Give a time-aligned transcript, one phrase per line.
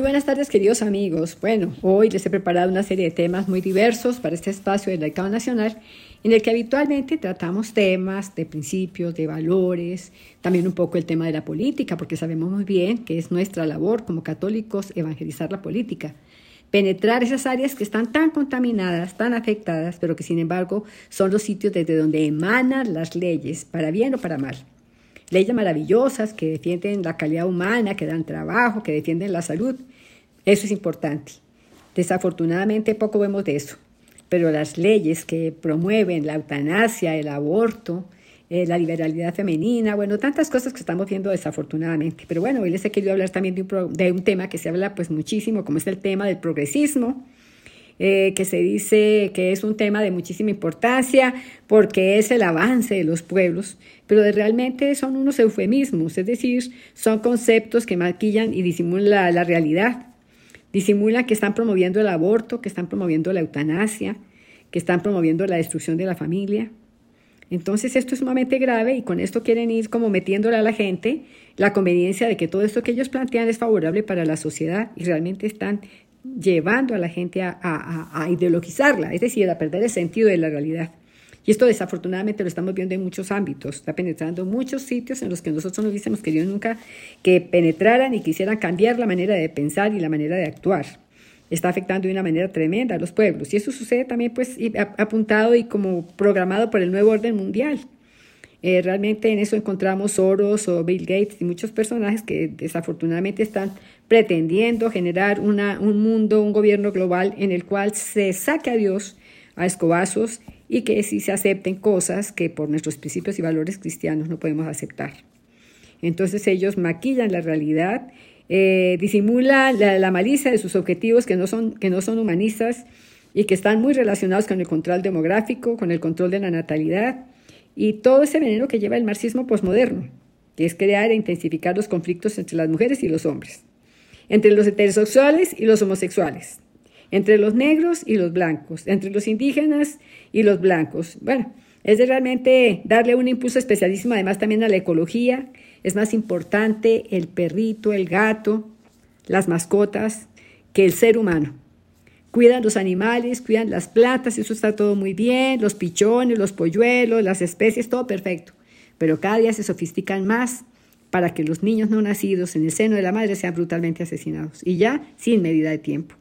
[0.00, 1.36] Muy buenas tardes, queridos amigos.
[1.42, 4.98] Bueno, hoy les he preparado una serie de temas muy diversos para este espacio del
[4.98, 5.76] Mercado Nacional,
[6.24, 10.10] en el que habitualmente tratamos temas de principios, de valores,
[10.40, 13.66] también un poco el tema de la política, porque sabemos muy bien que es nuestra
[13.66, 16.14] labor como católicos evangelizar la política
[16.70, 21.42] penetrar esas áreas que están tan contaminadas, tan afectadas, pero que sin embargo son los
[21.42, 24.56] sitios desde donde emanan las leyes, para bien o para mal
[25.30, 29.76] leyes maravillosas que defienden la calidad humana, que dan trabajo, que defienden la salud.
[30.44, 31.32] Eso es importante.
[31.94, 33.76] Desafortunadamente poco vemos de eso,
[34.28, 38.04] pero las leyes que promueven la eutanasia, el aborto,
[38.48, 42.24] eh, la liberalidad femenina, bueno, tantas cosas que estamos viendo desafortunadamente.
[42.26, 44.68] Pero bueno, hoy les he querido hablar también de un, de un tema que se
[44.68, 47.24] habla pues muchísimo, como es el tema del progresismo,
[48.00, 51.34] eh, que se dice que es un tema de muchísima importancia
[51.66, 57.18] porque es el avance de los pueblos, pero realmente son unos eufemismos, es decir, son
[57.18, 60.09] conceptos que maquillan y disimulan la, la realidad.
[60.72, 64.16] Disimulan que están promoviendo el aborto, que están promoviendo la eutanasia,
[64.70, 66.70] que están promoviendo la destrucción de la familia.
[67.50, 71.22] Entonces esto es sumamente grave y con esto quieren ir como metiéndole a la gente
[71.56, 75.04] la conveniencia de que todo esto que ellos plantean es favorable para la sociedad y
[75.04, 75.80] realmente están
[76.22, 80.92] llevando a la gente a, ideologizarla, es decir, a perder el sentido de la realidad.
[81.46, 85.40] Y esto desafortunadamente lo estamos viendo en muchos ámbitos, está penetrando muchos sitios en los
[85.40, 86.78] que nosotros no hubiésemos querido nunca
[87.22, 90.86] que penetraran y quisieran cambiar la manera de pensar y la manera de actuar.
[91.48, 93.52] Está afectando de una manera tremenda a los pueblos.
[93.52, 94.56] Y eso sucede también pues
[94.98, 97.80] apuntado y como programado por el nuevo orden mundial.
[98.62, 103.72] Eh, realmente en eso encontramos Soros o Bill Gates y muchos personajes que desafortunadamente están
[104.06, 109.16] pretendiendo generar una, un mundo, un gobierno global en el cual se saque a Dios
[109.56, 110.40] a escobazos
[110.72, 114.68] y que sí se acepten cosas que por nuestros principios y valores cristianos no podemos
[114.68, 115.12] aceptar.
[116.00, 118.12] Entonces ellos maquillan la realidad,
[118.48, 122.86] eh, disimulan la, malicia de sus objetivos que no, son, que no son humanistas
[123.34, 127.26] y que están muy relacionados con el control demográfico, con el control de la natalidad,
[127.74, 130.08] y todo ese veneno que lleva el marxismo posmoderno,
[130.54, 133.64] que es crear e intensificar los conflictos entre las mujeres y los hombres,
[134.28, 136.60] entre los heterosexuales y los homosexuales,
[137.10, 139.98] entre los negros y los blancos, entre los indígenas
[140.32, 141.18] y los blancos.
[141.20, 145.48] Bueno, es de realmente darle un impulso especialísimo además también a la ecología.
[145.82, 148.68] Es más importante el perrito, el gato,
[149.26, 150.28] las mascotas
[150.72, 151.54] que el ser humano
[152.30, 157.22] cuidan los animales, cuidan las plantas, eso está todo muy bien, los pichones, los polluelos,
[157.22, 158.52] las especies, todo perfecto.
[158.98, 160.64] Pero cada día se sofistican más
[161.10, 164.60] para que los niños no nacidos en el seno de la madre sean brutalmente asesinados
[164.64, 166.19] y ya sin medida de tiempo.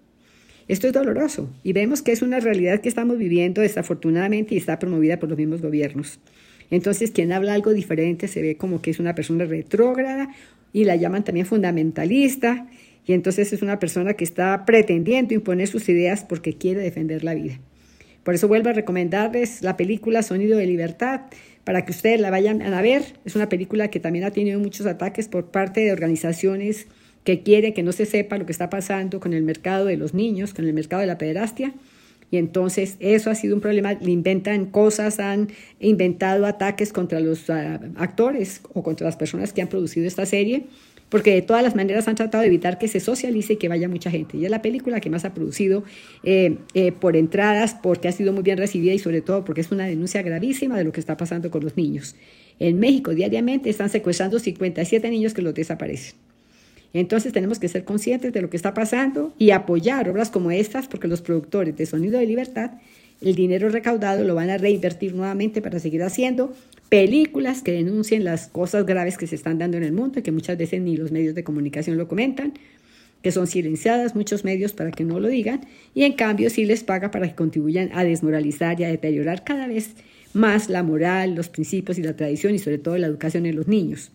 [0.70, 4.78] Esto es doloroso y vemos que es una realidad que estamos viviendo desafortunadamente y está
[4.78, 6.20] promovida por los mismos gobiernos.
[6.70, 10.30] Entonces, quien habla algo diferente se ve como que es una persona retrógrada
[10.72, 12.68] y la llaman también fundamentalista
[13.04, 17.34] y entonces es una persona que está pretendiendo imponer sus ideas porque quiere defender la
[17.34, 17.60] vida.
[18.22, 21.22] Por eso vuelvo a recomendarles la película Sonido de Libertad
[21.64, 23.02] para que ustedes la vayan a ver.
[23.26, 26.86] Es una película que también ha tenido muchos ataques por parte de organizaciones
[27.24, 30.14] que quieren que no se sepa lo que está pasando con el mercado de los
[30.14, 31.74] niños, con el mercado de la pederastia.
[32.32, 33.94] Y entonces eso ha sido un problema.
[33.94, 35.50] Le inventan cosas, han
[35.80, 40.68] inventado ataques contra los ah, actores o contra las personas que han producido esta serie
[41.10, 43.90] porque de todas las maneras han tratado de evitar que se socialice y que vaya
[43.90, 44.38] mucha gente.
[44.38, 45.84] Y es la película que más ha producido
[46.24, 49.72] eh, eh, por entradas, porque ha sido muy bien recibida y sobre todo porque es
[49.72, 52.16] una denuncia gravísima de lo que está pasando con los niños.
[52.60, 56.29] En México diariamente están secuestrando 57 niños que los desaparecen.
[56.94, 60.88] Entonces tenemos que ser conscientes de lo que está pasando y apoyar obras como estas,
[60.88, 62.72] porque los productores de Sonido de Libertad
[63.22, 66.54] el dinero recaudado lo van a reinvertir nuevamente para seguir haciendo
[66.88, 70.32] películas que denuncien las cosas graves que se están dando en el mundo y que
[70.32, 72.54] muchas veces ni los medios de comunicación lo comentan,
[73.22, 75.62] que son silenciadas muchos medios para que no lo digan
[75.94, 79.68] y en cambio sí les paga para que contribuyan a desmoralizar y a deteriorar cada
[79.68, 79.92] vez
[80.34, 83.68] más la moral, los principios y la tradición y sobre todo la educación en los
[83.68, 84.12] niños.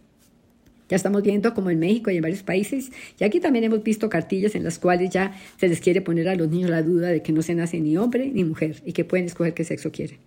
[0.89, 4.09] Ya estamos viendo como en México y en varios países, y aquí también hemos visto
[4.11, 7.23] cartillas en las cuales ya se les quiere poner a los niños la duda de
[7.23, 10.19] que no se nace ni hombre ni mujer y que pueden escoger qué sexo quieren.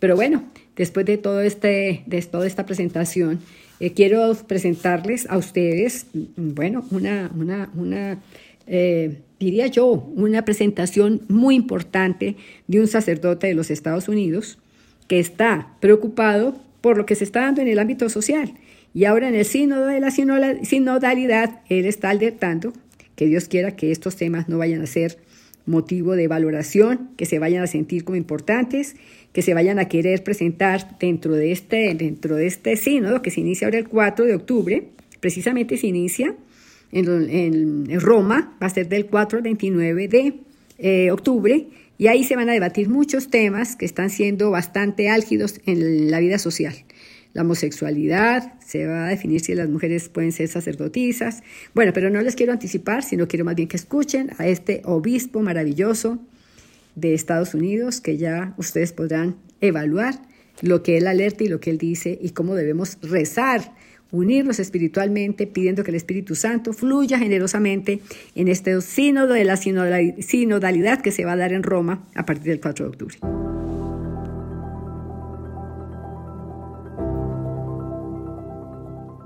[0.00, 0.44] Pero bueno,
[0.76, 3.40] después de, todo este, de toda esta presentación,
[3.80, 6.06] eh, quiero presentarles a ustedes,
[6.36, 8.18] bueno, una, una, una
[8.66, 12.36] eh, diría yo, una presentación muy importante
[12.66, 14.58] de un sacerdote de los Estados Unidos
[15.06, 18.52] que está preocupado por lo que se está dando en el ámbito social
[18.94, 22.72] y ahora en el sínodo de la sinodalidad, él está alertando
[23.16, 25.18] que Dios quiera que estos temas no vayan a ser
[25.66, 28.96] motivo de valoración, que se vayan a sentir como importantes,
[29.32, 33.40] que se vayan a querer presentar dentro de este, dentro de este sínodo que se
[33.40, 34.88] inicia ahora el 4 de octubre,
[35.20, 36.34] precisamente se inicia
[36.92, 40.34] en, Roma, va a ser del 4 al 29 de
[40.78, 41.66] eh, octubre,
[41.98, 46.20] y ahí se van a debatir muchos temas que están siendo bastante álgidos en la
[46.20, 46.74] vida social.
[47.34, 51.42] La homosexualidad, se va a definir si las mujeres pueden ser sacerdotisas.
[51.74, 55.42] Bueno, pero no les quiero anticipar, sino quiero más bien que escuchen a este obispo
[55.42, 56.18] maravilloso
[56.94, 60.14] de Estados Unidos, que ya ustedes podrán evaluar
[60.62, 63.74] lo que él alerta y lo que él dice y cómo debemos rezar
[64.14, 68.00] unirnos espiritualmente, pidiendo que el Espíritu Santo fluya generosamente
[68.36, 72.44] en este sínodo de la sinodalidad que se va a dar en Roma a partir
[72.44, 73.43] del 4 de octubre.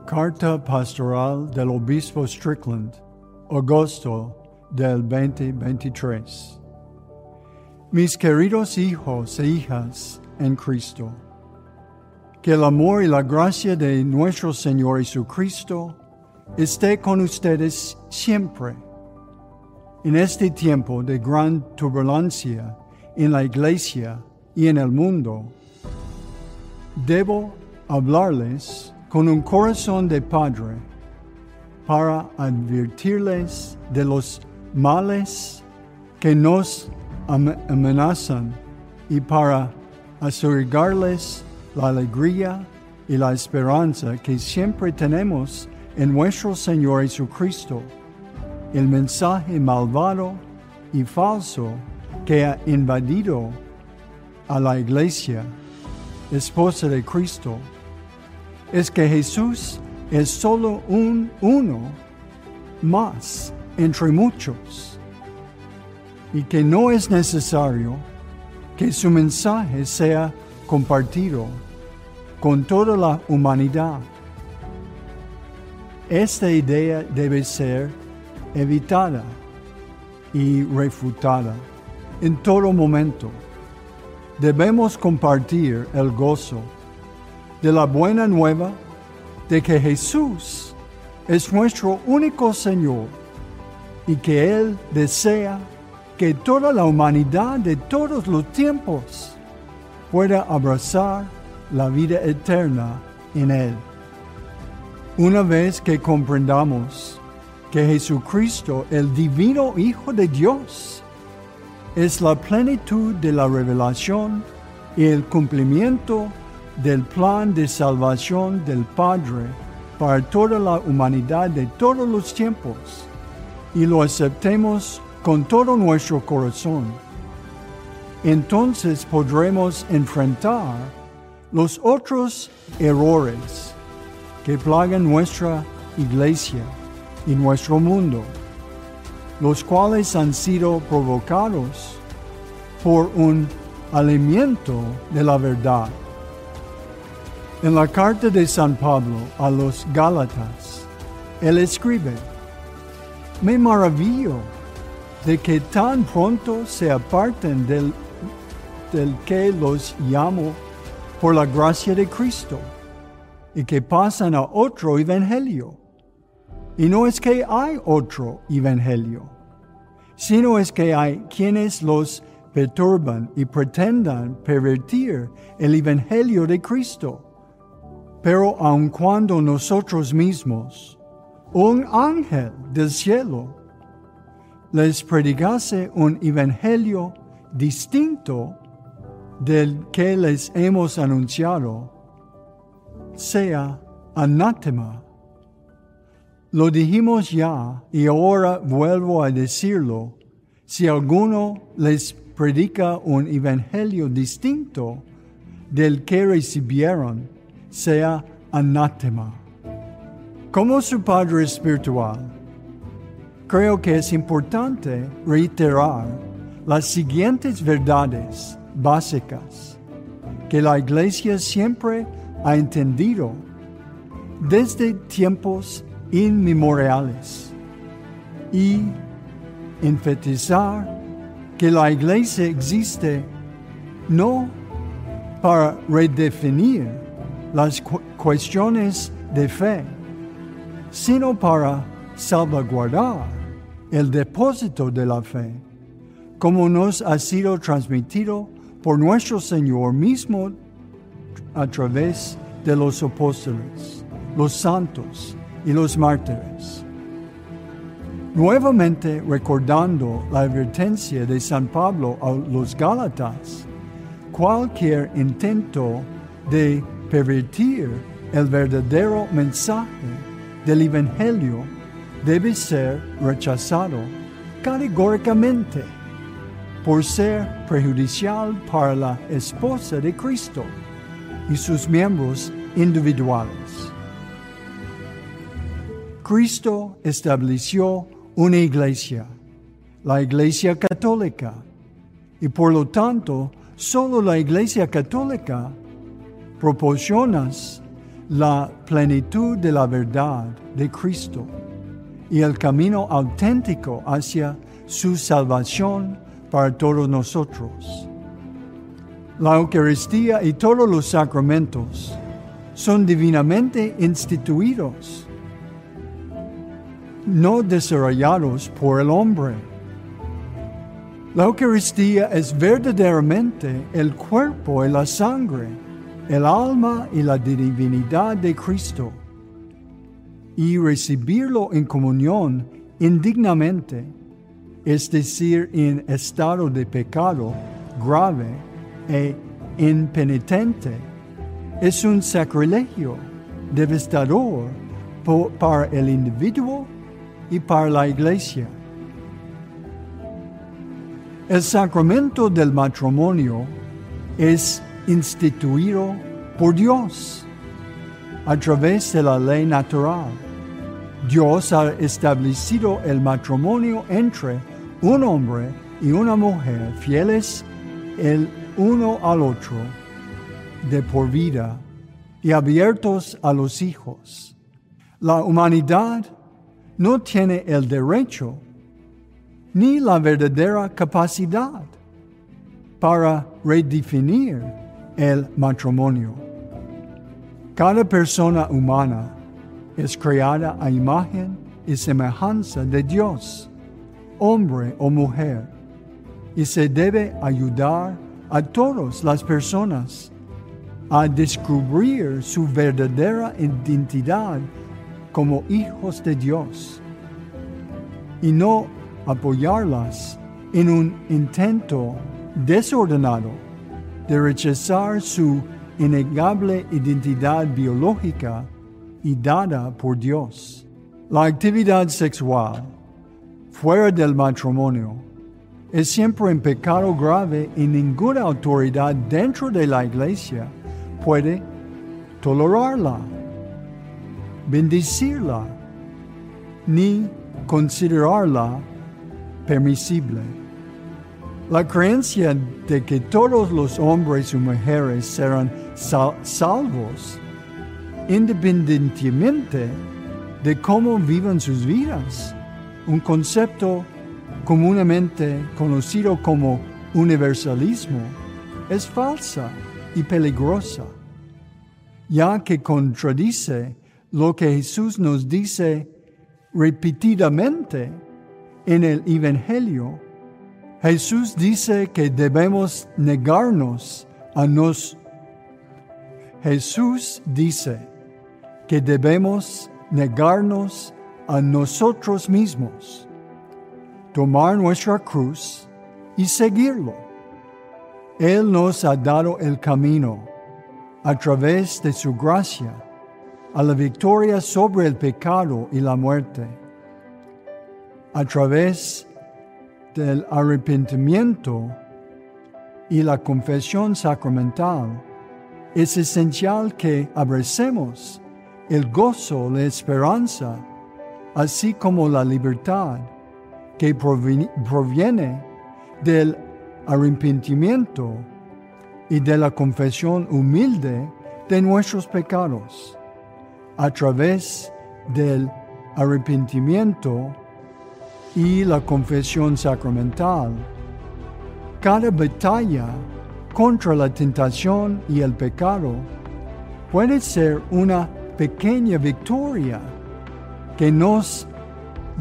[0.09, 2.99] Carta Pastoral del Obispo Strickland,
[3.51, 4.35] agosto
[4.71, 6.59] del 2023.
[7.93, 11.13] Mis queridos hijos e hijas en Cristo,
[12.41, 15.95] que el amor y la gracia de nuestro Señor Jesucristo
[16.57, 18.75] esté con ustedes siempre.
[20.05, 22.75] En este tiempo de gran turbulencia
[23.15, 24.19] en la iglesia
[24.55, 25.53] y en el mundo,
[27.07, 27.53] debo
[27.89, 30.77] hablarles con un corazón de padre
[31.87, 34.41] para advertirles de los
[34.75, 35.63] males
[36.21, 36.91] que nos
[37.27, 38.53] amenazan
[39.09, 39.71] y para
[40.21, 41.45] asegurarles
[41.75, 42.67] la alegría
[43.09, 47.83] y la esperanza que siempre tenemos en nuestro Señor Jesucristo.
[48.75, 50.35] El mensaje malvado
[50.93, 51.73] y falso
[52.27, 53.49] que ha invadido
[54.49, 55.43] a la iglesia,
[56.31, 57.57] esposa de Cristo,
[58.73, 59.81] es que Jesús
[60.11, 61.81] es solo un uno
[62.83, 64.99] más entre muchos
[66.33, 67.97] y que no es necesario
[68.77, 70.33] que su mensaje sea
[70.67, 71.47] compartido
[72.41, 73.99] con toda la humanidad.
[76.09, 77.91] Esta idea debe ser
[78.55, 79.25] evitada
[80.33, 81.55] y refutada
[82.21, 83.31] en todo momento.
[84.39, 86.61] Debemos compartir el gozo
[87.63, 88.71] de la buena nueva
[89.49, 90.75] de que Jesús
[91.27, 93.07] es nuestro único Señor
[94.07, 95.59] y que Él desea
[96.17, 99.37] que toda la humanidad de todos los tiempos
[100.11, 101.25] pueda abrazar
[101.71, 103.01] la vida eterna
[103.35, 103.75] en Él.
[105.17, 107.21] Una vez que comprendamos
[107.71, 111.03] que Jesucristo, el divino Hijo de Dios,
[111.97, 114.43] es la plenitud de la revelación
[114.97, 116.29] y el cumplimiento
[116.83, 119.47] del plan de salvación del Padre
[119.99, 122.77] para toda la humanidad de todos los tiempos
[123.75, 126.85] y lo aceptemos con todo nuestro corazón,
[128.25, 130.77] entonces podremos enfrentar
[131.53, 133.75] los otros errores
[134.45, 135.65] que plagan nuestra
[135.97, 136.63] iglesia
[137.27, 138.23] y nuestro mundo,
[139.41, 141.97] los cuales han sido provocados
[142.83, 143.47] por un
[143.93, 144.81] alimento
[145.11, 145.89] de la verdad.
[147.61, 150.87] En la carta de San Pablo a los Gálatas,
[151.41, 152.13] él escribe,
[153.43, 154.37] me maravillo
[155.27, 157.93] de que tan pronto se aparten del,
[158.93, 160.53] del que los llamo
[161.21, 162.61] por la gracia de Cristo
[163.57, 165.77] y que pasan a otro evangelio.
[166.77, 169.29] Y no es que hay otro evangelio,
[170.15, 175.29] sino es que hay quienes los perturban y pretendan pervertir
[175.59, 177.28] el evangelio de Cristo
[178.29, 180.99] pero aun cuando nosotros mismos,
[181.55, 183.57] un ángel del cielo,
[184.71, 187.15] les predicase un evangelio
[187.55, 188.55] distinto
[189.41, 191.91] del que les hemos anunciado,
[193.15, 193.81] sea
[194.15, 195.03] anátema.
[196.51, 200.19] Lo dijimos ya y ahora vuelvo a decirlo.
[200.67, 205.03] Si alguno les predica un evangelio distinto
[205.71, 207.38] del que recibieron,
[207.71, 209.33] sea anátema.
[210.51, 212.19] Como su padre espiritual,
[213.47, 216.07] creo que es importante reiterar
[216.67, 219.79] las siguientes verdades básicas
[220.49, 222.07] que la Iglesia siempre
[222.45, 223.33] ha entendido
[224.49, 227.53] desde tiempos inmemoriales
[228.53, 228.81] y
[229.83, 230.89] enfatizar
[231.59, 233.23] que la Iglesia existe
[234.09, 234.49] no
[235.43, 237.08] para redefinir
[237.55, 237.83] las
[238.17, 239.85] cuestiones de fe,
[240.91, 241.85] sino para
[242.17, 243.27] salvaguardar
[243.91, 245.53] el depósito de la fe,
[246.39, 248.49] como nos ha sido transmitido
[248.83, 250.53] por nuestro Señor mismo
[251.55, 254.05] a través de los apóstoles,
[254.37, 256.85] los santos y los mártires.
[258.35, 263.67] Nuevamente recordando la advertencia de San Pablo a los Gálatas,
[264.31, 266.03] cualquier intento
[266.51, 267.91] de pervertir
[268.33, 269.89] el verdadero mensaje
[270.67, 271.65] del Evangelio
[272.25, 273.99] debe ser rechazado
[274.63, 275.83] categóricamente
[276.85, 280.65] por ser perjudicial para la esposa de Cristo
[281.51, 283.93] y sus miembros individuales.
[286.23, 289.27] Cristo estableció una iglesia,
[290.05, 291.55] la iglesia católica,
[292.41, 295.73] y por lo tanto, solo la iglesia católica
[296.59, 297.51] proporciona
[298.29, 301.47] la plenitud de la verdad de Cristo
[302.31, 306.19] y el camino auténtico hacia su salvación
[306.51, 308.09] para todos nosotros.
[309.39, 312.19] La Eucaristía y todos los sacramentos
[312.75, 315.27] son divinamente instituidos,
[317.27, 319.55] no desarrollados por el hombre.
[321.35, 325.69] La Eucaristía es verdaderamente el cuerpo y la sangre,
[326.29, 329.13] el alma y la divinidad de Cristo.
[330.57, 332.67] Y recibirlo en comunión
[332.99, 334.05] indignamente,
[334.85, 337.55] es decir, en estado de pecado
[338.05, 338.47] grave,
[339.09, 339.35] e
[339.79, 340.93] impenitente
[341.81, 343.17] es un sacrilegio
[343.73, 344.69] devastador
[345.59, 346.87] para el individuo
[347.51, 348.67] y para la iglesia.
[351.49, 353.65] El sacramento del matrimonio
[354.37, 356.15] es instituido
[356.59, 357.45] por Dios
[358.47, 360.31] a través de la ley natural.
[361.29, 364.61] Dios ha establecido el matrimonio entre
[365.03, 367.65] un hombre y una mujer fieles
[368.19, 369.77] el uno al otro
[370.91, 371.79] de por vida
[372.43, 374.57] y abiertos a los hijos.
[375.21, 376.25] La humanidad
[376.97, 378.57] no tiene el derecho
[379.75, 381.83] ni la verdadera capacidad
[383.01, 384.63] para redefinir
[385.19, 386.33] el matrimonio.
[387.75, 389.35] Cada persona humana
[389.97, 393.69] es creada a imagen y semejanza de Dios,
[394.39, 395.69] hombre o mujer,
[396.55, 398.17] y se debe ayudar
[398.49, 400.31] a todas las personas
[401.11, 404.61] a descubrir su verdadera identidad
[405.33, 407.01] como hijos de Dios
[408.41, 408.87] y no
[409.27, 410.39] apoyarlas
[410.73, 412.15] en un intento
[412.67, 413.68] desordenado
[414.29, 415.63] de rechazar su
[415.99, 418.65] innegable identidad biológica
[419.23, 420.87] y dada por Dios.
[421.31, 422.85] La actividad sexual
[423.73, 425.17] fuera del matrimonio
[425.93, 430.69] es siempre un pecado grave y ninguna autoridad dentro de la iglesia
[431.25, 431.63] puede
[432.41, 433.19] tolerarla,
[434.69, 435.67] bendecirla,
[436.87, 437.29] ni
[437.67, 438.79] considerarla
[439.67, 440.58] permisible.
[441.71, 442.57] La creencia
[442.87, 447.39] de que todos los hombres y mujeres serán salvos
[448.29, 449.89] independientemente
[450.63, 452.55] de cómo vivan sus vidas,
[453.07, 454.05] un concepto
[454.65, 456.81] comúnmente conocido como
[457.15, 458.21] universalismo,
[458.89, 459.71] es falsa
[460.15, 461.05] y peligrosa,
[462.29, 463.97] ya que contradice
[464.31, 466.09] lo que Jesús nos dice
[466.73, 468.13] repetidamente
[468.87, 470.28] en el Evangelio.
[471.03, 475.17] Jesús dice que debemos negarnos a nos.
[476.63, 478.01] Jesús dice
[478.89, 481.15] que debemos negarnos
[481.47, 483.29] a nosotros mismos
[484.33, 485.89] tomar nuestra cruz
[486.37, 487.15] y seguirlo.
[488.41, 490.45] Él nos ha dado el camino
[491.23, 492.93] a través de su gracia
[493.75, 496.67] a la victoria sobre el pecado y la muerte.
[498.35, 499.28] A través
[500.19, 501.89] del arrepentimiento
[503.09, 505.23] y la confesión sacramental,
[505.95, 508.43] es esencial que abracemos
[508.91, 510.77] el gozo, la esperanza,
[511.55, 513.21] así como la libertad
[513.97, 515.65] que proviene
[516.25, 516.57] del
[517.07, 518.35] arrepentimiento
[519.31, 521.31] y de la confesión humilde
[521.69, 523.17] de nuestros pecados.
[523.97, 524.93] A través
[525.35, 525.71] del
[526.17, 527.55] arrepentimiento
[528.59, 530.73] y la confesión sacramental.
[532.01, 533.07] Cada batalla
[533.73, 536.17] contra la tentación y el pecado
[537.13, 540.01] puede ser una pequeña victoria
[540.97, 541.69] que nos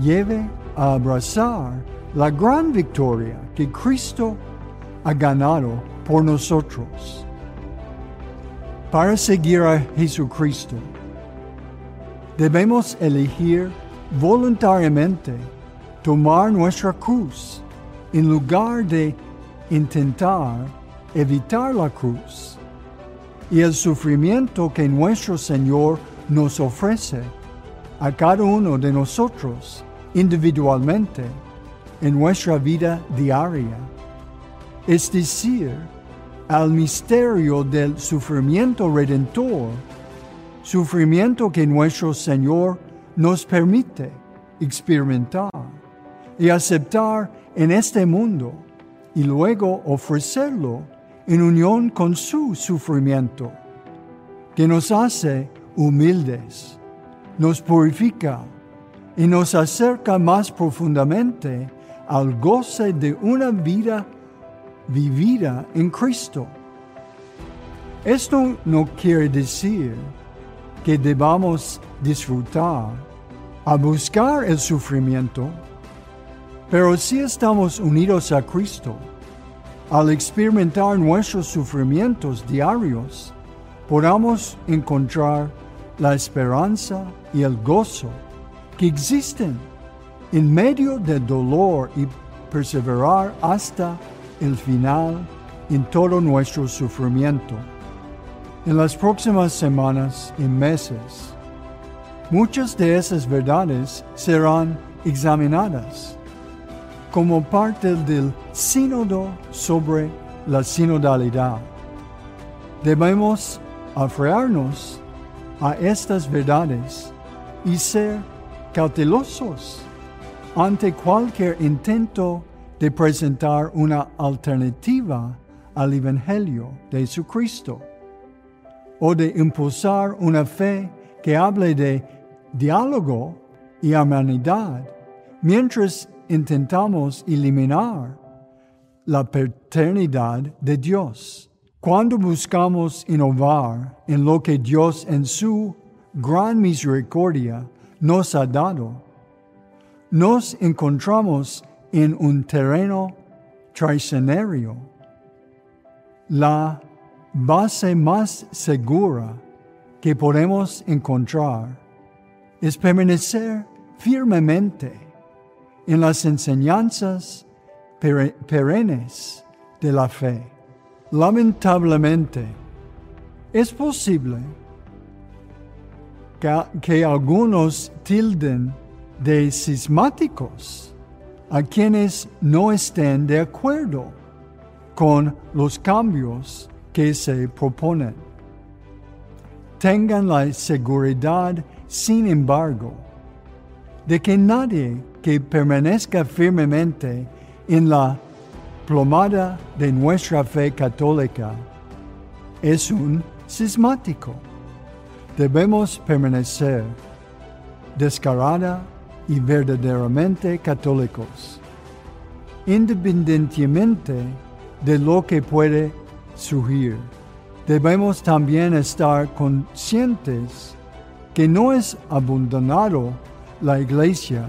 [0.02, 0.44] lleve
[0.76, 1.74] a abrazar
[2.16, 4.36] la gran victoria que Cristo
[5.04, 7.28] ha ganado por nosotros.
[8.90, 10.78] Para seguir a Jesucristo,
[12.40, 13.70] debemos elegir
[14.20, 15.36] voluntariamente
[16.08, 17.62] tomar nuestra cruz
[18.14, 19.14] en lugar de
[19.70, 20.66] intentar
[21.14, 22.58] evitar la cruz
[23.52, 26.00] y el sufrimiento que nuestro Señor
[26.30, 27.20] nos ofrece
[28.00, 29.84] a cada uno de nosotros
[30.14, 31.24] individualmente
[32.00, 33.78] en nuestra vida diaria.
[34.88, 35.76] Es decir,
[36.48, 39.72] al misterio del sufrimiento redentor,
[40.64, 42.80] sufrimiento que nuestro Señor
[43.18, 44.10] nos permite
[44.62, 45.67] experimentar
[46.40, 48.54] y aceptar en este mundo
[49.16, 50.84] y luego ofrecerlo
[51.26, 53.52] en unión con su sufrimiento,
[54.56, 56.80] que nos hace humildes,
[57.38, 58.42] nos purifica
[59.16, 61.70] y nos acerca más profundamente
[62.08, 64.06] al goce de una vida
[64.88, 66.48] vivida en Cristo.
[68.06, 69.96] Esto no quiere decir
[70.86, 72.92] que debamos disfrutar
[73.66, 75.50] a buscar el sufrimiento,
[76.70, 78.96] pero si estamos unidos a Cristo,
[79.90, 83.34] al experimentar nuestros sufrimientos diarios,
[83.88, 85.50] podamos encontrar
[85.98, 88.10] la esperanza y el gozo
[88.78, 89.58] que existen
[90.34, 92.06] en medio del dolor y
[92.52, 93.98] perseverar hasta
[94.42, 95.26] el final
[95.70, 97.56] en todo nuestro sufrimiento.
[98.66, 101.34] En las próximas semanas y meses,
[102.30, 106.17] muchas de esas verdades serán examinadas
[107.12, 110.10] como parte del sínodo sobre
[110.46, 111.60] la sinodalidad.
[112.84, 113.60] Debemos
[113.96, 115.00] afrearnos
[115.60, 117.12] a estas verdades
[117.66, 118.20] y ser
[118.74, 119.82] cautelosos
[120.56, 122.44] ante cualquier intento
[122.80, 125.36] de presentar una alternativa
[125.76, 127.82] al Evangelio de Jesucristo
[129.00, 130.90] o de impulsar una fe
[131.22, 132.04] que hable de
[132.54, 133.36] diálogo
[133.82, 134.88] y humanidad
[135.42, 138.18] mientras intentamos eliminar
[139.06, 141.50] la paternidad de Dios.
[141.80, 145.76] Cuando buscamos innovar en lo que Dios en su
[146.14, 147.66] gran misericordia
[148.00, 149.02] nos ha dado,
[150.12, 153.16] nos encontramos en un terreno
[153.74, 154.76] traicionario.
[156.30, 156.82] La
[157.34, 159.34] base más segura
[160.02, 161.78] que podemos encontrar
[162.60, 163.66] es permanecer
[163.98, 165.07] firmemente
[165.88, 167.46] en las enseñanzas
[168.00, 169.44] perennes
[169.82, 170.44] de la fe.
[171.12, 172.46] Lamentablemente,
[173.54, 174.38] es posible
[176.40, 178.74] que, que algunos tilden
[179.24, 180.94] de sismáticos
[181.50, 184.12] a quienes no estén de acuerdo
[184.94, 188.14] con los cambios que se proponen.
[189.80, 193.07] Tengan la seguridad, sin embargo,
[194.08, 197.28] de que nadie que permanezca firmemente
[197.68, 198.18] en la
[198.86, 201.52] plomada de nuestra fe católica
[202.62, 204.34] es un sismático.
[205.38, 206.86] Debemos permanecer
[207.98, 208.82] descarada
[209.28, 211.60] y verdaderamente católicos,
[212.66, 214.16] independientemente
[214.86, 215.92] de lo que puede
[216.34, 216.96] surgir.
[217.68, 220.76] Debemos también estar conscientes
[221.34, 223.12] que no es abandonado
[223.62, 224.46] la iglesia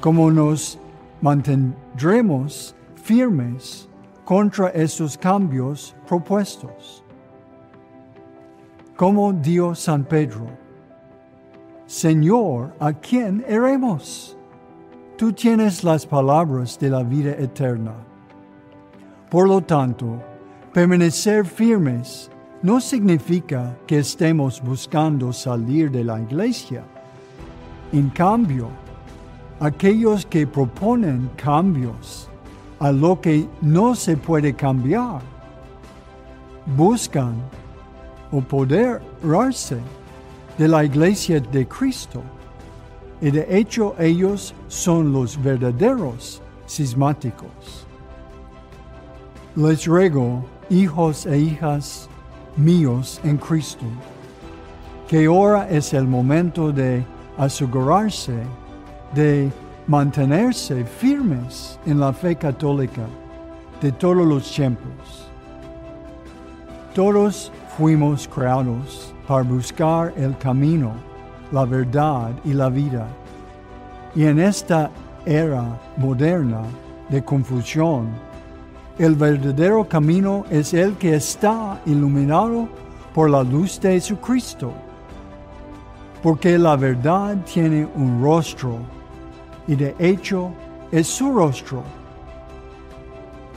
[0.00, 0.78] como nos
[1.20, 3.88] mantendremos firmes
[4.24, 7.02] contra estos cambios propuestos.
[8.96, 10.46] Como Dios San Pedro,
[11.86, 14.36] Señor, ¿a quién iremos?
[15.16, 17.94] Tú tienes las palabras de la vida eterna.
[19.30, 20.22] Por lo tanto,
[20.72, 22.30] permanecer firmes
[22.62, 26.84] no significa que estemos buscando salir de la iglesia.
[27.94, 28.70] En cambio,
[29.60, 32.28] aquellos que proponen cambios
[32.80, 35.20] a lo que no se puede cambiar,
[36.76, 37.34] buscan
[38.32, 39.78] o poderarse
[40.58, 42.20] de la iglesia de Cristo.
[43.20, 47.86] Y de hecho ellos son los verdaderos sismáticos.
[49.54, 52.08] Les ruego, hijos e hijas
[52.56, 53.86] míos en Cristo,
[55.06, 58.34] que ahora es el momento de asegurarse
[59.14, 59.50] de
[59.86, 63.06] mantenerse firmes en la fe católica
[63.80, 65.28] de todos los tiempos.
[66.94, 70.92] Todos fuimos creados para buscar el camino,
[71.52, 73.06] la verdad y la vida.
[74.14, 74.90] Y en esta
[75.26, 75.64] era
[75.96, 76.62] moderna
[77.08, 78.08] de confusión,
[78.98, 82.68] el verdadero camino es el que está iluminado
[83.12, 84.72] por la luz de Jesucristo,
[86.24, 88.78] porque la verdad tiene un rostro
[89.68, 90.54] y de hecho
[90.90, 91.84] es su rostro,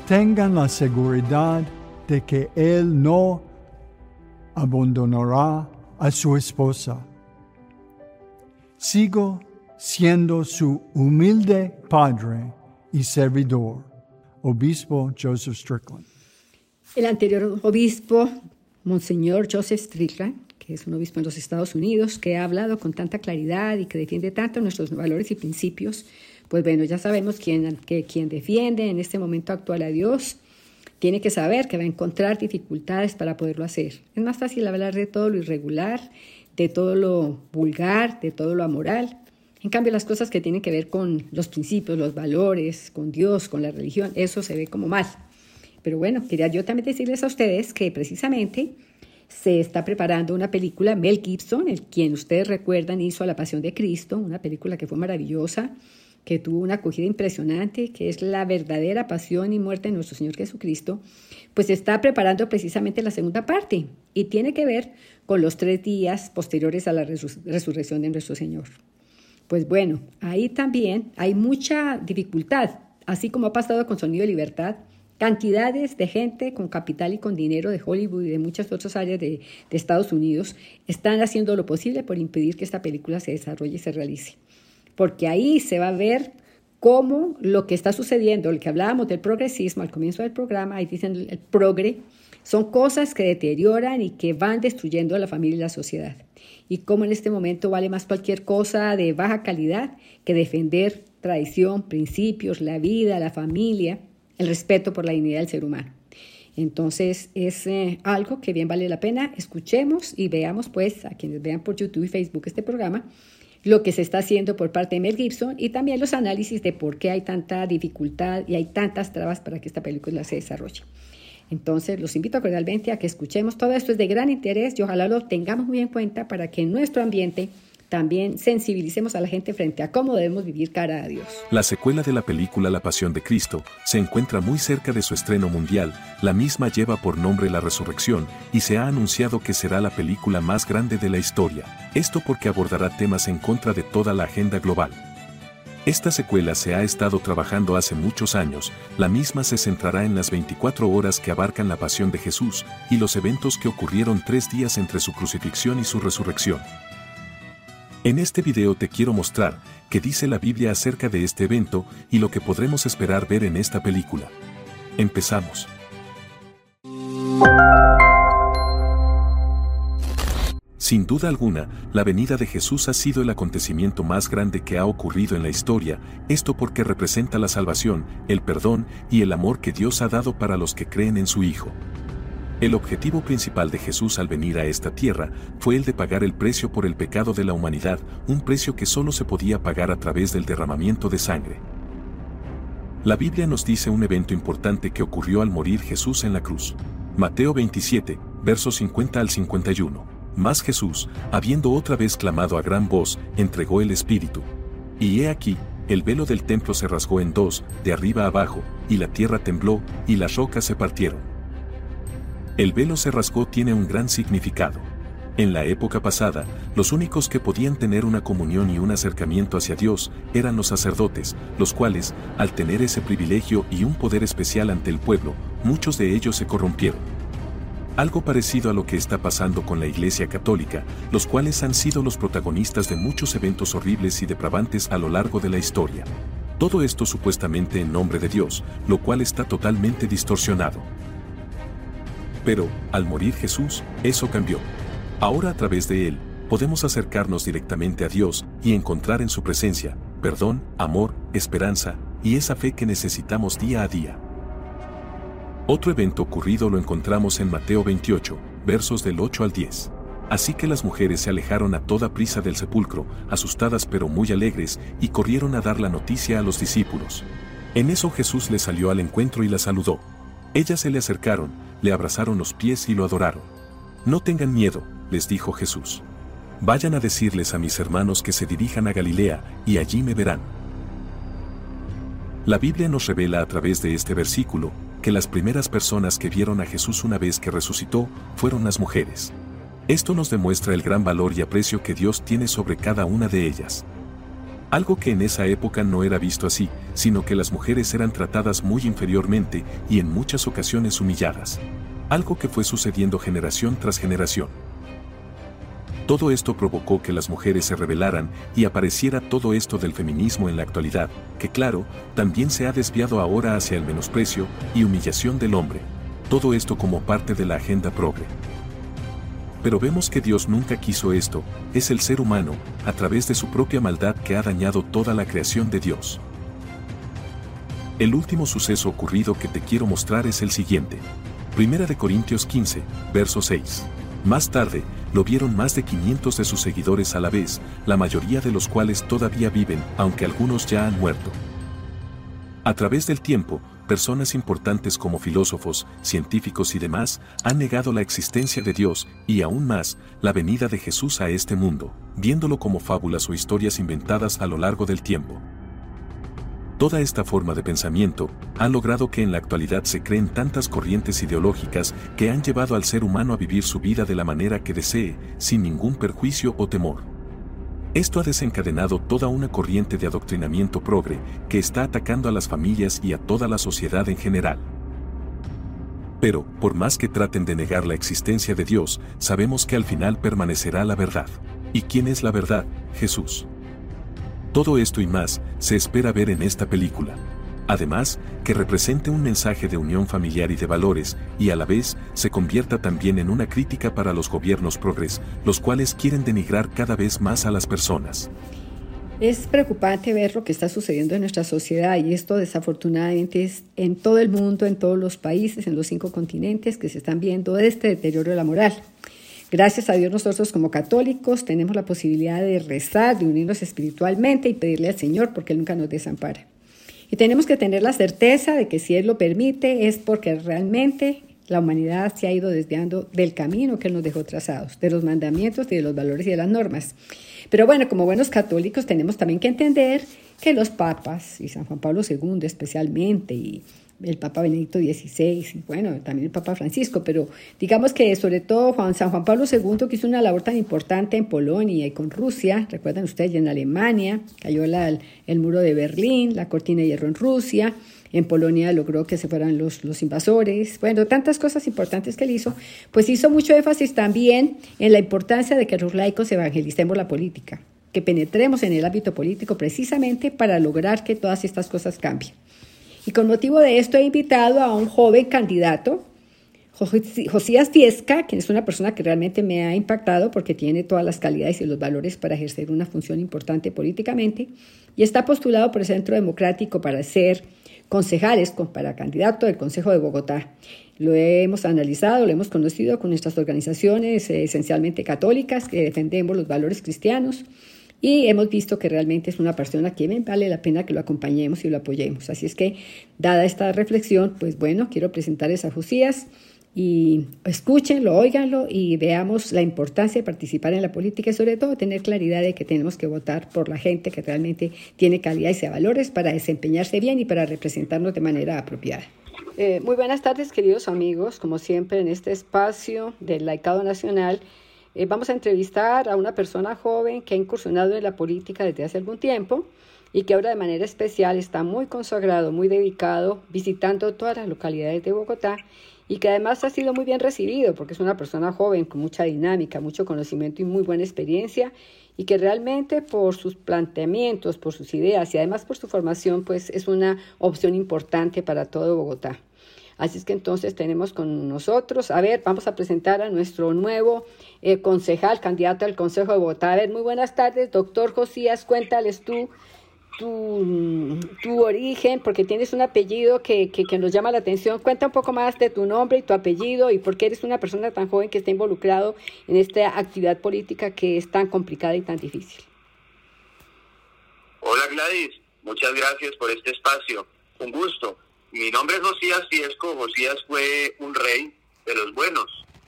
[0.06, 1.64] tengan la seguridad
[2.10, 3.42] de que Él no
[4.54, 5.66] abandonará
[5.98, 7.00] a su esposa.
[8.76, 9.40] Sigo
[9.78, 12.52] siendo su humilde padre
[12.92, 13.82] y servidor,
[14.42, 16.06] obispo Joseph Strickland.
[16.98, 18.30] El anterior obispo,
[18.84, 23.20] Monseñor Joseph Strickland, es un obispo en los Estados Unidos, que ha hablado con tanta
[23.20, 26.06] claridad y que defiende tanto nuestros valores y principios,
[26.48, 30.38] pues bueno, ya sabemos quién, que quien defiende en este momento actual a Dios
[31.00, 34.00] tiene que saber que va a encontrar dificultades para poderlo hacer.
[34.16, 36.00] Es más fácil hablar de todo lo irregular,
[36.56, 39.18] de todo lo vulgar, de todo lo amoral.
[39.62, 43.48] En cambio, las cosas que tienen que ver con los principios, los valores, con Dios,
[43.48, 45.06] con la religión, eso se ve como mal.
[45.84, 48.72] Pero bueno, quería yo también decirles a ustedes que precisamente
[49.28, 53.74] se está preparando una película, Mel Gibson, el quien ustedes recuerdan hizo La Pasión de
[53.74, 55.76] Cristo, una película que fue maravillosa,
[56.28, 60.36] que tuvo una acogida impresionante, que es la verdadera pasión y muerte de nuestro Señor
[60.36, 61.00] Jesucristo,
[61.54, 64.92] pues está preparando precisamente la segunda parte y tiene que ver
[65.26, 68.66] con los tres días posteriores a la resurrección de nuestro Señor.
[69.48, 74.76] Pues bueno, ahí también hay mucha dificultad, así como ha pasado con Sonido de Libertad,
[75.18, 79.20] cantidades de gente con capital y con dinero de Hollywood y de muchas otras áreas
[79.20, 80.56] de, de Estados Unidos
[80.88, 84.38] están haciendo lo posible por impedir que esta película se desarrolle y se realice
[84.98, 86.34] porque ahí se va a ver
[86.82, 90.86] cómo lo que está sucediendo, lo que hablábamos del progresismo al comienzo del programa, ahí
[90.86, 92.00] dicen el progre,
[92.44, 96.16] son cosas que deterioran y que van destruyendo a la familia y la sociedad.
[96.68, 101.84] Y cómo en este momento vale más cualquier cosa de baja calidad que defender tradición,
[101.84, 104.00] principios, la vida, la familia,
[104.38, 105.94] el respeto por la dignidad del ser humano.
[106.56, 111.42] Entonces es eh, algo que bien vale la pena, escuchemos y veamos pues a quienes
[111.42, 113.06] vean por YouTube y Facebook este programa,
[113.64, 116.74] lo que se está haciendo por parte de Mel Gibson y también los análisis de
[116.74, 120.82] por qué hay tanta dificultad y hay tantas trabas para que esta película se desarrolle.
[121.50, 125.08] Entonces, los invito cordialmente a que escuchemos todo esto, es de gran interés y ojalá
[125.08, 127.50] lo tengamos muy en cuenta para que en nuestro ambiente
[127.90, 131.28] también sensibilicemos a la gente frente a cómo debemos vivir cara a Dios.
[131.52, 135.14] La secuela de la película La Pasión de Cristo se encuentra muy cerca de su
[135.14, 139.82] estreno mundial, la misma lleva por nombre La Resurrección y se ha anunciado que será
[139.82, 144.14] la película más grande de la historia, esto porque abordará temas en contra de toda
[144.14, 144.92] la agenda global.
[145.88, 150.32] Esta secuela se ha estado trabajando hace muchos años, la misma se centrará en las
[150.32, 154.78] 24 horas que abarcan la pasión de Jesús y los eventos que ocurrieron tres días
[154.78, 156.60] entre su crucifixión y su resurrección.
[158.04, 162.20] En este video te quiero mostrar qué dice la Biblia acerca de este evento y
[162.20, 164.30] lo que podremos esperar ver en esta película.
[164.98, 165.68] Empezamos.
[170.78, 174.86] Sin duda alguna, la venida de Jesús ha sido el acontecimiento más grande que ha
[174.86, 179.74] ocurrido en la historia, esto porque representa la salvación, el perdón y el amor que
[179.74, 181.74] Dios ha dado para los que creen en su Hijo.
[182.60, 186.34] El objetivo principal de Jesús al venir a esta tierra fue el de pagar el
[186.34, 189.98] precio por el pecado de la humanidad, un precio que solo se podía pagar a
[189.98, 191.60] través del derramamiento de sangre.
[193.04, 196.76] La Biblia nos dice un evento importante que ocurrió al morir Jesús en la cruz.
[197.16, 200.04] Mateo 27, versos 50 al 51.
[200.36, 204.42] Mas Jesús, habiendo otra vez clamado a gran voz, entregó el Espíritu.
[205.00, 208.98] Y he aquí, el velo del templo se rasgó en dos, de arriba abajo, y
[208.98, 211.37] la tierra tembló, y las rocas se partieron.
[212.58, 214.80] El velo se rasgó tiene un gran significado.
[215.38, 216.44] En la época pasada,
[216.76, 221.36] los únicos que podían tener una comunión y un acercamiento hacia Dios eran los sacerdotes,
[221.60, 226.16] los cuales, al tener ese privilegio y un poder especial ante el pueblo, muchos de
[226.16, 227.00] ellos se corrompieron.
[227.96, 232.02] Algo parecido a lo que está pasando con la Iglesia Católica, los cuales han sido
[232.02, 236.06] los protagonistas de muchos eventos horribles y depravantes a lo largo de la historia.
[236.58, 240.82] Todo esto supuestamente en nombre de Dios, lo cual está totalmente distorsionado.
[242.48, 244.60] Pero, al morir Jesús, eso cambió.
[245.20, 249.98] Ahora a través de Él, podemos acercarnos directamente a Dios y encontrar en su presencia
[250.22, 254.18] perdón, amor, esperanza y esa fe que necesitamos día a día.
[255.68, 259.92] Otro evento ocurrido lo encontramos en Mateo 28, versos del 8 al 10.
[260.30, 264.80] Así que las mujeres se alejaron a toda prisa del sepulcro, asustadas pero muy alegres,
[265.02, 267.26] y corrieron a dar la noticia a los discípulos.
[267.76, 270.00] En eso Jesús les salió al encuentro y la saludó.
[270.54, 273.42] Ellas se le acercaron, le abrazaron los pies y lo adoraron.
[274.06, 276.02] No tengan miedo, les dijo Jesús.
[276.62, 280.40] Vayan a decirles a mis hermanos que se dirijan a Galilea, y allí me verán.
[282.46, 286.62] La Biblia nos revela a través de este versículo que las primeras personas que vieron
[286.62, 289.34] a Jesús una vez que resucitó fueron las mujeres.
[289.88, 293.46] Esto nos demuestra el gran valor y aprecio que Dios tiene sobre cada una de
[293.46, 293.86] ellas.
[294.70, 298.64] Algo que en esa época no era visto así, sino que las mujeres eran tratadas
[298.64, 301.60] muy inferiormente y en muchas ocasiones humilladas.
[302.10, 304.50] Algo que fue sucediendo generación tras generación.
[306.06, 310.58] Todo esto provocó que las mujeres se rebelaran y apareciera todo esto del feminismo en
[310.58, 315.54] la actualidad, que claro, también se ha desviado ahora hacia el menosprecio y humillación del
[315.54, 315.80] hombre.
[316.30, 318.26] Todo esto como parte de la agenda progre.
[319.64, 321.44] Pero vemos que Dios nunca quiso esto,
[321.74, 322.54] es el ser humano,
[322.86, 326.20] a través de su propia maldad que ha dañado toda la creación de Dios.
[328.00, 331.00] El último suceso ocurrido que te quiero mostrar es el siguiente.
[331.56, 333.88] Primera de Corintios 15, verso 6.
[334.24, 338.40] Más tarde, lo vieron más de 500 de sus seguidores a la vez, la mayoría
[338.42, 341.32] de los cuales todavía viven, aunque algunos ya han muerto.
[342.64, 348.62] A través del tiempo, personas importantes como filósofos, científicos y demás han negado la existencia
[348.62, 353.30] de Dios y aún más la venida de Jesús a este mundo, viéndolo como fábulas
[353.30, 355.42] o historias inventadas a lo largo del tiempo.
[356.78, 361.24] Toda esta forma de pensamiento ha logrado que en la actualidad se creen tantas corrientes
[361.24, 364.76] ideológicas que han llevado al ser humano a vivir su vida de la manera que
[364.76, 367.17] desee, sin ningún perjuicio o temor.
[367.98, 371.18] Esto ha desencadenado toda una corriente de adoctrinamiento progre
[371.50, 374.60] que está atacando a las familias y a toda la sociedad en general.
[376.22, 380.20] Pero, por más que traten de negar la existencia de Dios, sabemos que al final
[380.20, 381.26] permanecerá la verdad.
[381.74, 382.68] ¿Y quién es la verdad?
[382.94, 383.48] Jesús.
[384.54, 387.16] Todo esto y más se espera ver en esta película.
[387.68, 391.98] Además, que represente un mensaje de unión familiar y de valores, y a la vez
[392.14, 396.96] se convierta también en una crítica para los gobiernos progres, los cuales quieren denigrar cada
[396.96, 398.30] vez más a las personas.
[399.20, 403.96] Es preocupante ver lo que está sucediendo en nuestra sociedad y esto desafortunadamente es en
[403.96, 407.58] todo el mundo, en todos los países, en los cinco continentes que se están viendo
[407.58, 408.74] este deterioro de la moral.
[409.50, 414.54] Gracias a Dios nosotros como católicos tenemos la posibilidad de rezar, de unirnos espiritualmente y
[414.54, 416.46] pedirle al Señor porque Él nunca nos desampara.
[417.10, 421.24] Y tenemos que tener la certeza de que si Él lo permite es porque realmente
[421.48, 425.68] la humanidad se ha ido desviando del camino que nos dejó trazados, de los mandamientos
[425.72, 426.96] y de los valores y de las normas.
[427.50, 430.02] Pero bueno, como buenos católicos tenemos también que entender
[430.42, 433.64] que los papas, y San Juan Pablo II especialmente, y
[434.04, 437.28] el Papa Benedicto XVI, y bueno, también el Papa Francisco, pero
[437.60, 441.18] digamos que sobre todo Juan, San Juan Pablo II, que hizo una labor tan importante
[441.18, 446.48] en Polonia y con Rusia, recuerdan ustedes, en Alemania, cayó el muro de Berlín, la
[446.50, 447.74] cortina de hierro en Rusia,
[448.14, 452.32] en Polonia logró que se fueran los, los invasores, bueno, tantas cosas importantes que él
[452.32, 452.56] hizo,
[452.92, 457.60] pues hizo mucho énfasis también en la importancia de que los laicos evangelicemos la política,
[457.92, 462.34] que penetremos en el ámbito político precisamente para lograr que todas estas cosas cambien.
[463.08, 466.04] Y con motivo de esto he invitado a un joven candidato,
[466.74, 471.18] Josías Fiesca, quien es una persona que realmente me ha impactado porque tiene todas las
[471.18, 474.50] calidades y los valores para ejercer una función importante políticamente,
[474.98, 477.46] y está postulado por el Centro Democrático para ser
[477.88, 480.52] concejales, para candidato del Consejo de Bogotá.
[480.98, 486.50] Lo hemos analizado, lo hemos conocido con nuestras organizaciones eh, esencialmente católicas que defendemos los
[486.50, 487.46] valores cristianos
[488.02, 491.66] y hemos visto que realmente es una persona que vale la pena que lo acompañemos
[491.66, 492.30] y lo apoyemos.
[492.30, 492.76] Así es que,
[493.18, 496.28] dada esta reflexión, pues bueno, quiero presentarles a Josías
[496.76, 501.76] y escúchenlo, óiganlo y veamos la importancia de participar en la política y sobre todo
[501.76, 505.68] tener claridad de que tenemos que votar por la gente que realmente tiene calidad y
[505.68, 509.04] valores para desempeñarse bien y para representarnos de manera apropiada.
[509.58, 511.40] Eh, muy buenas tardes, queridos amigos.
[511.40, 514.40] Como siempre, en este espacio del Laicado Nacional,
[514.98, 518.84] eh, vamos a entrevistar a una persona joven que ha incursionado en la política desde
[518.84, 519.66] hace algún tiempo
[520.12, 525.04] y que ahora de manera especial está muy consagrado, muy dedicado, visitando todas las localidades
[525.04, 525.58] de Bogotá
[526.08, 529.24] y que además ha sido muy bien recibido porque es una persona joven con mucha
[529.24, 531.72] dinámica, mucho conocimiento y muy buena experiencia
[532.18, 536.72] y que realmente por sus planteamientos, por sus ideas y además por su formación, pues
[536.72, 539.40] es una opción importante para todo Bogotá.
[539.98, 544.26] Así es que entonces tenemos con nosotros, a ver, vamos a presentar a nuestro nuevo
[544.62, 546.74] eh, concejal, candidato al Consejo de Bogotá.
[546.74, 549.50] A ver, muy buenas tardes, doctor Josías, cuéntales tú
[550.18, 554.80] tu, tu origen, porque tienes un apellido que, que, que, nos llama la atención.
[554.80, 557.60] Cuenta un poco más de tu nombre y tu apellido y por qué eres una
[557.60, 559.16] persona tan joven que está involucrado
[559.48, 562.64] en esta actividad política que es tan complicada y tan difícil.
[564.60, 567.26] Hola Gladys, muchas gracias por este espacio.
[567.60, 568.18] Un gusto.
[568.52, 569.96] Mi nombre es Josías Fiesco.
[569.96, 571.54] Josías fue un rey
[571.86, 572.46] de los buenos.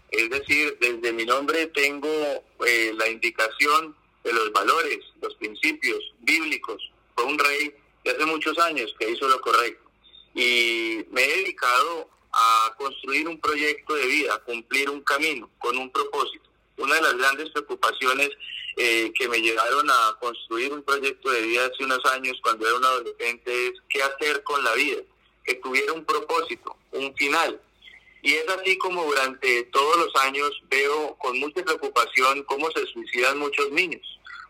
[0.10, 2.10] Es decir, desde mi nombre tengo
[2.65, 6.91] eh, la indicación de los valores, los principios bíblicos.
[7.15, 9.89] Fue un rey de hace muchos años que hizo lo correcto.
[10.34, 15.78] Y me he dedicado a construir un proyecto de vida, a cumplir un camino con
[15.78, 16.50] un propósito.
[16.78, 18.30] Una de las grandes preocupaciones
[18.78, 22.78] eh, que me llevaron a construir un proyecto de vida hace unos años cuando era
[22.78, 25.02] un adolescente es qué hacer con la vida,
[25.50, 27.60] que tuviera un propósito, un final.
[28.22, 33.40] Y es así como durante todos los años veo con mucha preocupación cómo se suicidan
[33.40, 34.02] muchos niños,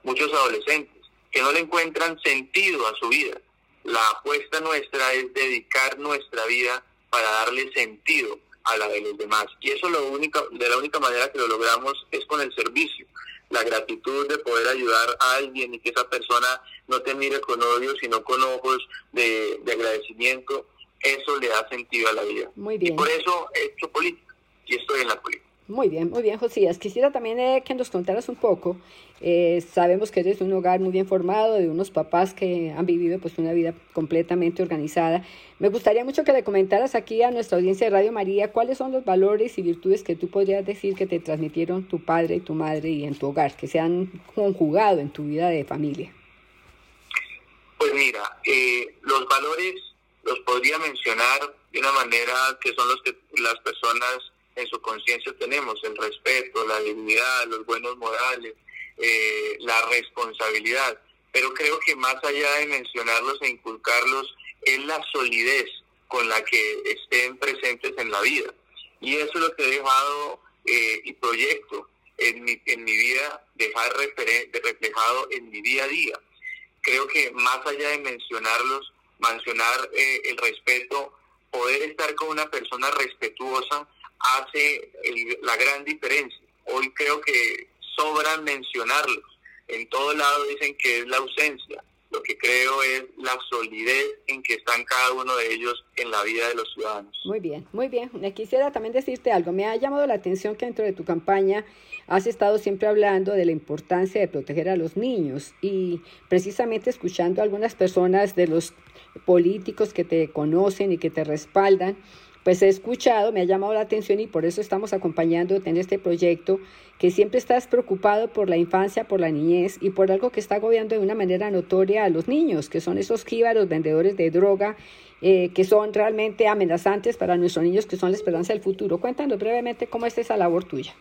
[0.03, 3.39] muchos adolescentes, que no le encuentran sentido a su vida.
[3.85, 9.45] La apuesta nuestra es dedicar nuestra vida para darle sentido a la de los demás.
[9.61, 13.05] Y eso lo única, de la única manera que lo logramos es con el servicio,
[13.51, 17.61] la gratitud de poder ayudar a alguien y que esa persona no te mire con
[17.63, 20.65] odio, sino con ojos de, de agradecimiento
[21.01, 22.51] eso le da sentido a la vida.
[22.55, 22.93] Muy bien.
[22.93, 24.35] Y por eso he hecho política
[24.65, 25.49] y estoy en la política.
[25.69, 26.79] Muy bien, muy bien, Josías.
[26.79, 28.75] Quisiera también eh, que nos contaras un poco.
[29.21, 33.19] Eh, sabemos que eres un hogar muy bien formado, de unos papás que han vivido
[33.19, 35.23] pues una vida completamente organizada.
[35.59, 38.91] Me gustaría mucho que le comentaras aquí a nuestra audiencia de Radio María cuáles son
[38.91, 42.55] los valores y virtudes que tú podrías decir que te transmitieron tu padre y tu
[42.55, 46.11] madre y en tu hogar, que se han conjugado en tu vida de familia.
[47.77, 49.88] Pues mira, eh, los valores
[50.29, 55.33] los podría mencionar de una manera que son los que las personas en su conciencia
[55.39, 58.53] tenemos, el respeto, la dignidad, los buenos modales,
[58.97, 60.99] eh, la responsabilidad.
[61.31, 65.69] Pero creo que más allá de mencionarlos e inculcarlos, es la solidez
[66.07, 68.53] con la que estén presentes en la vida.
[68.99, 71.87] Y eso es lo que he dejado eh, y proyecto
[72.17, 76.19] en mi, en mi vida, dejar reflejado en mi día a día.
[76.81, 81.13] Creo que más allá de mencionarlos, mencionar eh, el respeto,
[81.51, 83.87] poder estar con una persona respetuosa
[84.19, 84.91] hace
[85.41, 86.39] la gran diferencia.
[86.65, 89.23] Hoy creo que sobran mencionarlos.
[89.67, 91.83] En todo lado dicen que es la ausencia.
[92.11, 96.23] Lo que creo es la solidez en que están cada uno de ellos en la
[96.23, 97.15] vida de los ciudadanos.
[97.25, 98.09] Muy bien, muy bien.
[98.33, 99.51] Quisiera también decirte algo.
[99.51, 101.65] Me ha llamado la atención que dentro de tu campaña
[102.07, 107.41] has estado siempre hablando de la importancia de proteger a los niños y precisamente escuchando
[107.41, 108.73] a algunas personas de los
[109.25, 111.97] políticos que te conocen y que te respaldan,
[112.43, 115.99] pues he escuchado, me ha llamado la atención y por eso estamos acompañándote en este
[115.99, 116.59] proyecto,
[116.97, 120.55] que siempre estás preocupado por la infancia, por la niñez y por algo que está
[120.55, 124.77] agobiando de una manera notoria a los niños, que son esos jíbaros vendedores de droga,
[125.21, 128.99] eh, que son realmente amenazantes para nuestros niños, que son la esperanza del futuro.
[128.99, 130.95] Cuéntanos brevemente cómo es esa labor tuya.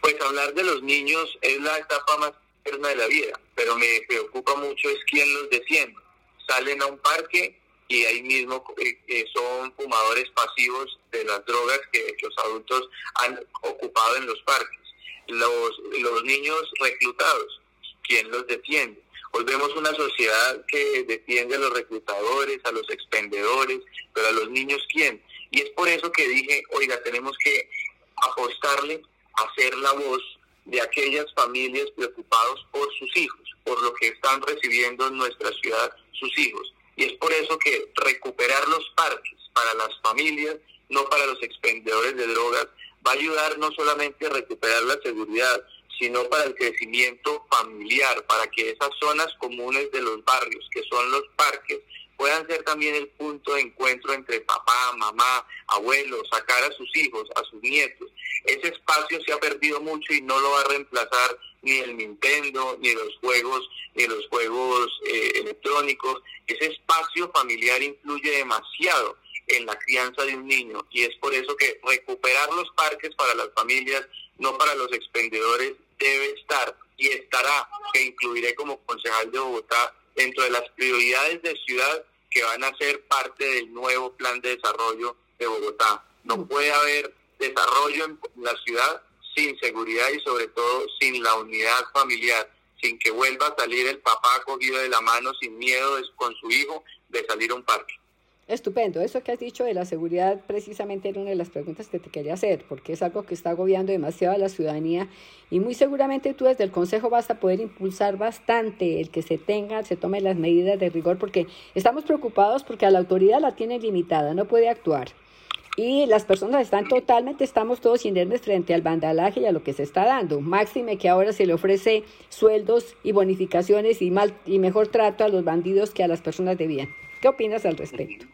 [0.00, 2.32] Pues hablar de los niños es la etapa más
[2.72, 6.05] de la vida, pero me preocupa mucho es quién los defiende.
[6.46, 12.16] Salen a un parque y ahí mismo eh, son fumadores pasivos de las drogas que
[12.22, 14.80] los adultos han ocupado en los parques.
[15.28, 17.60] Los, los niños reclutados,
[18.02, 19.00] ¿quién los defiende?
[19.32, 23.80] Hoy vemos una sociedad que defiende a los reclutadores, a los expendedores,
[24.14, 25.22] pero a los niños ¿quién?
[25.50, 27.68] Y es por eso que dije, oiga, tenemos que
[28.16, 29.02] apostarle
[29.34, 30.22] a ser la voz
[30.64, 35.96] de aquellas familias preocupados por sus hijos, por lo que están recibiendo en nuestra ciudad
[36.18, 36.72] sus hijos.
[36.96, 40.56] Y es por eso que recuperar los parques para las familias,
[40.88, 42.68] no para los expendedores de drogas,
[43.06, 45.62] va a ayudar no solamente a recuperar la seguridad,
[45.98, 51.10] sino para el crecimiento familiar, para que esas zonas comunes de los barrios, que son
[51.10, 51.80] los parques,
[52.16, 57.28] puedan ser también el punto de encuentro entre papá, mamá, abuelos, sacar a sus hijos,
[57.36, 58.10] a sus nietos.
[58.44, 62.78] Ese espacio se ha perdido mucho y no lo va a reemplazar ni el Nintendo,
[62.80, 66.22] ni los juegos, ni los juegos eh, electrónicos.
[66.46, 69.16] Ese espacio familiar influye demasiado
[69.48, 73.34] en la crianza de un niño y es por eso que recuperar los parques para
[73.34, 74.06] las familias,
[74.38, 80.44] no para los expendedores, debe estar y estará, que incluiré como concejal de Bogotá, dentro
[80.44, 85.16] de las prioridades de ciudad que van a ser parte del nuevo plan de desarrollo
[85.38, 86.04] de Bogotá.
[86.22, 89.02] No puede haber desarrollo en la ciudad
[89.36, 92.50] sin seguridad y sobre todo sin la unidad familiar,
[92.80, 96.50] sin que vuelva a salir el papá cogido de la mano sin miedo con su
[96.50, 97.94] hijo de salir a un parque.
[98.48, 99.00] Estupendo.
[99.00, 102.10] Eso que has dicho de la seguridad precisamente era una de las preguntas que te
[102.10, 105.08] quería hacer, porque es algo que está agobiando demasiado a la ciudadanía
[105.50, 109.36] y muy seguramente tú desde el Consejo vas a poder impulsar bastante el que se
[109.36, 113.56] tenga, se tome las medidas de rigor, porque estamos preocupados porque a la autoridad la
[113.56, 115.08] tiene limitada, no puede actuar.
[115.76, 119.74] Y las personas están totalmente, estamos todos inermes frente al vandalaje y a lo que
[119.74, 120.40] se está dando.
[120.40, 125.28] Máxime que ahora se le ofrece sueldos y bonificaciones y, mal, y mejor trato a
[125.28, 126.96] los bandidos que a las personas de bien.
[127.20, 128.24] ¿Qué opinas al respecto?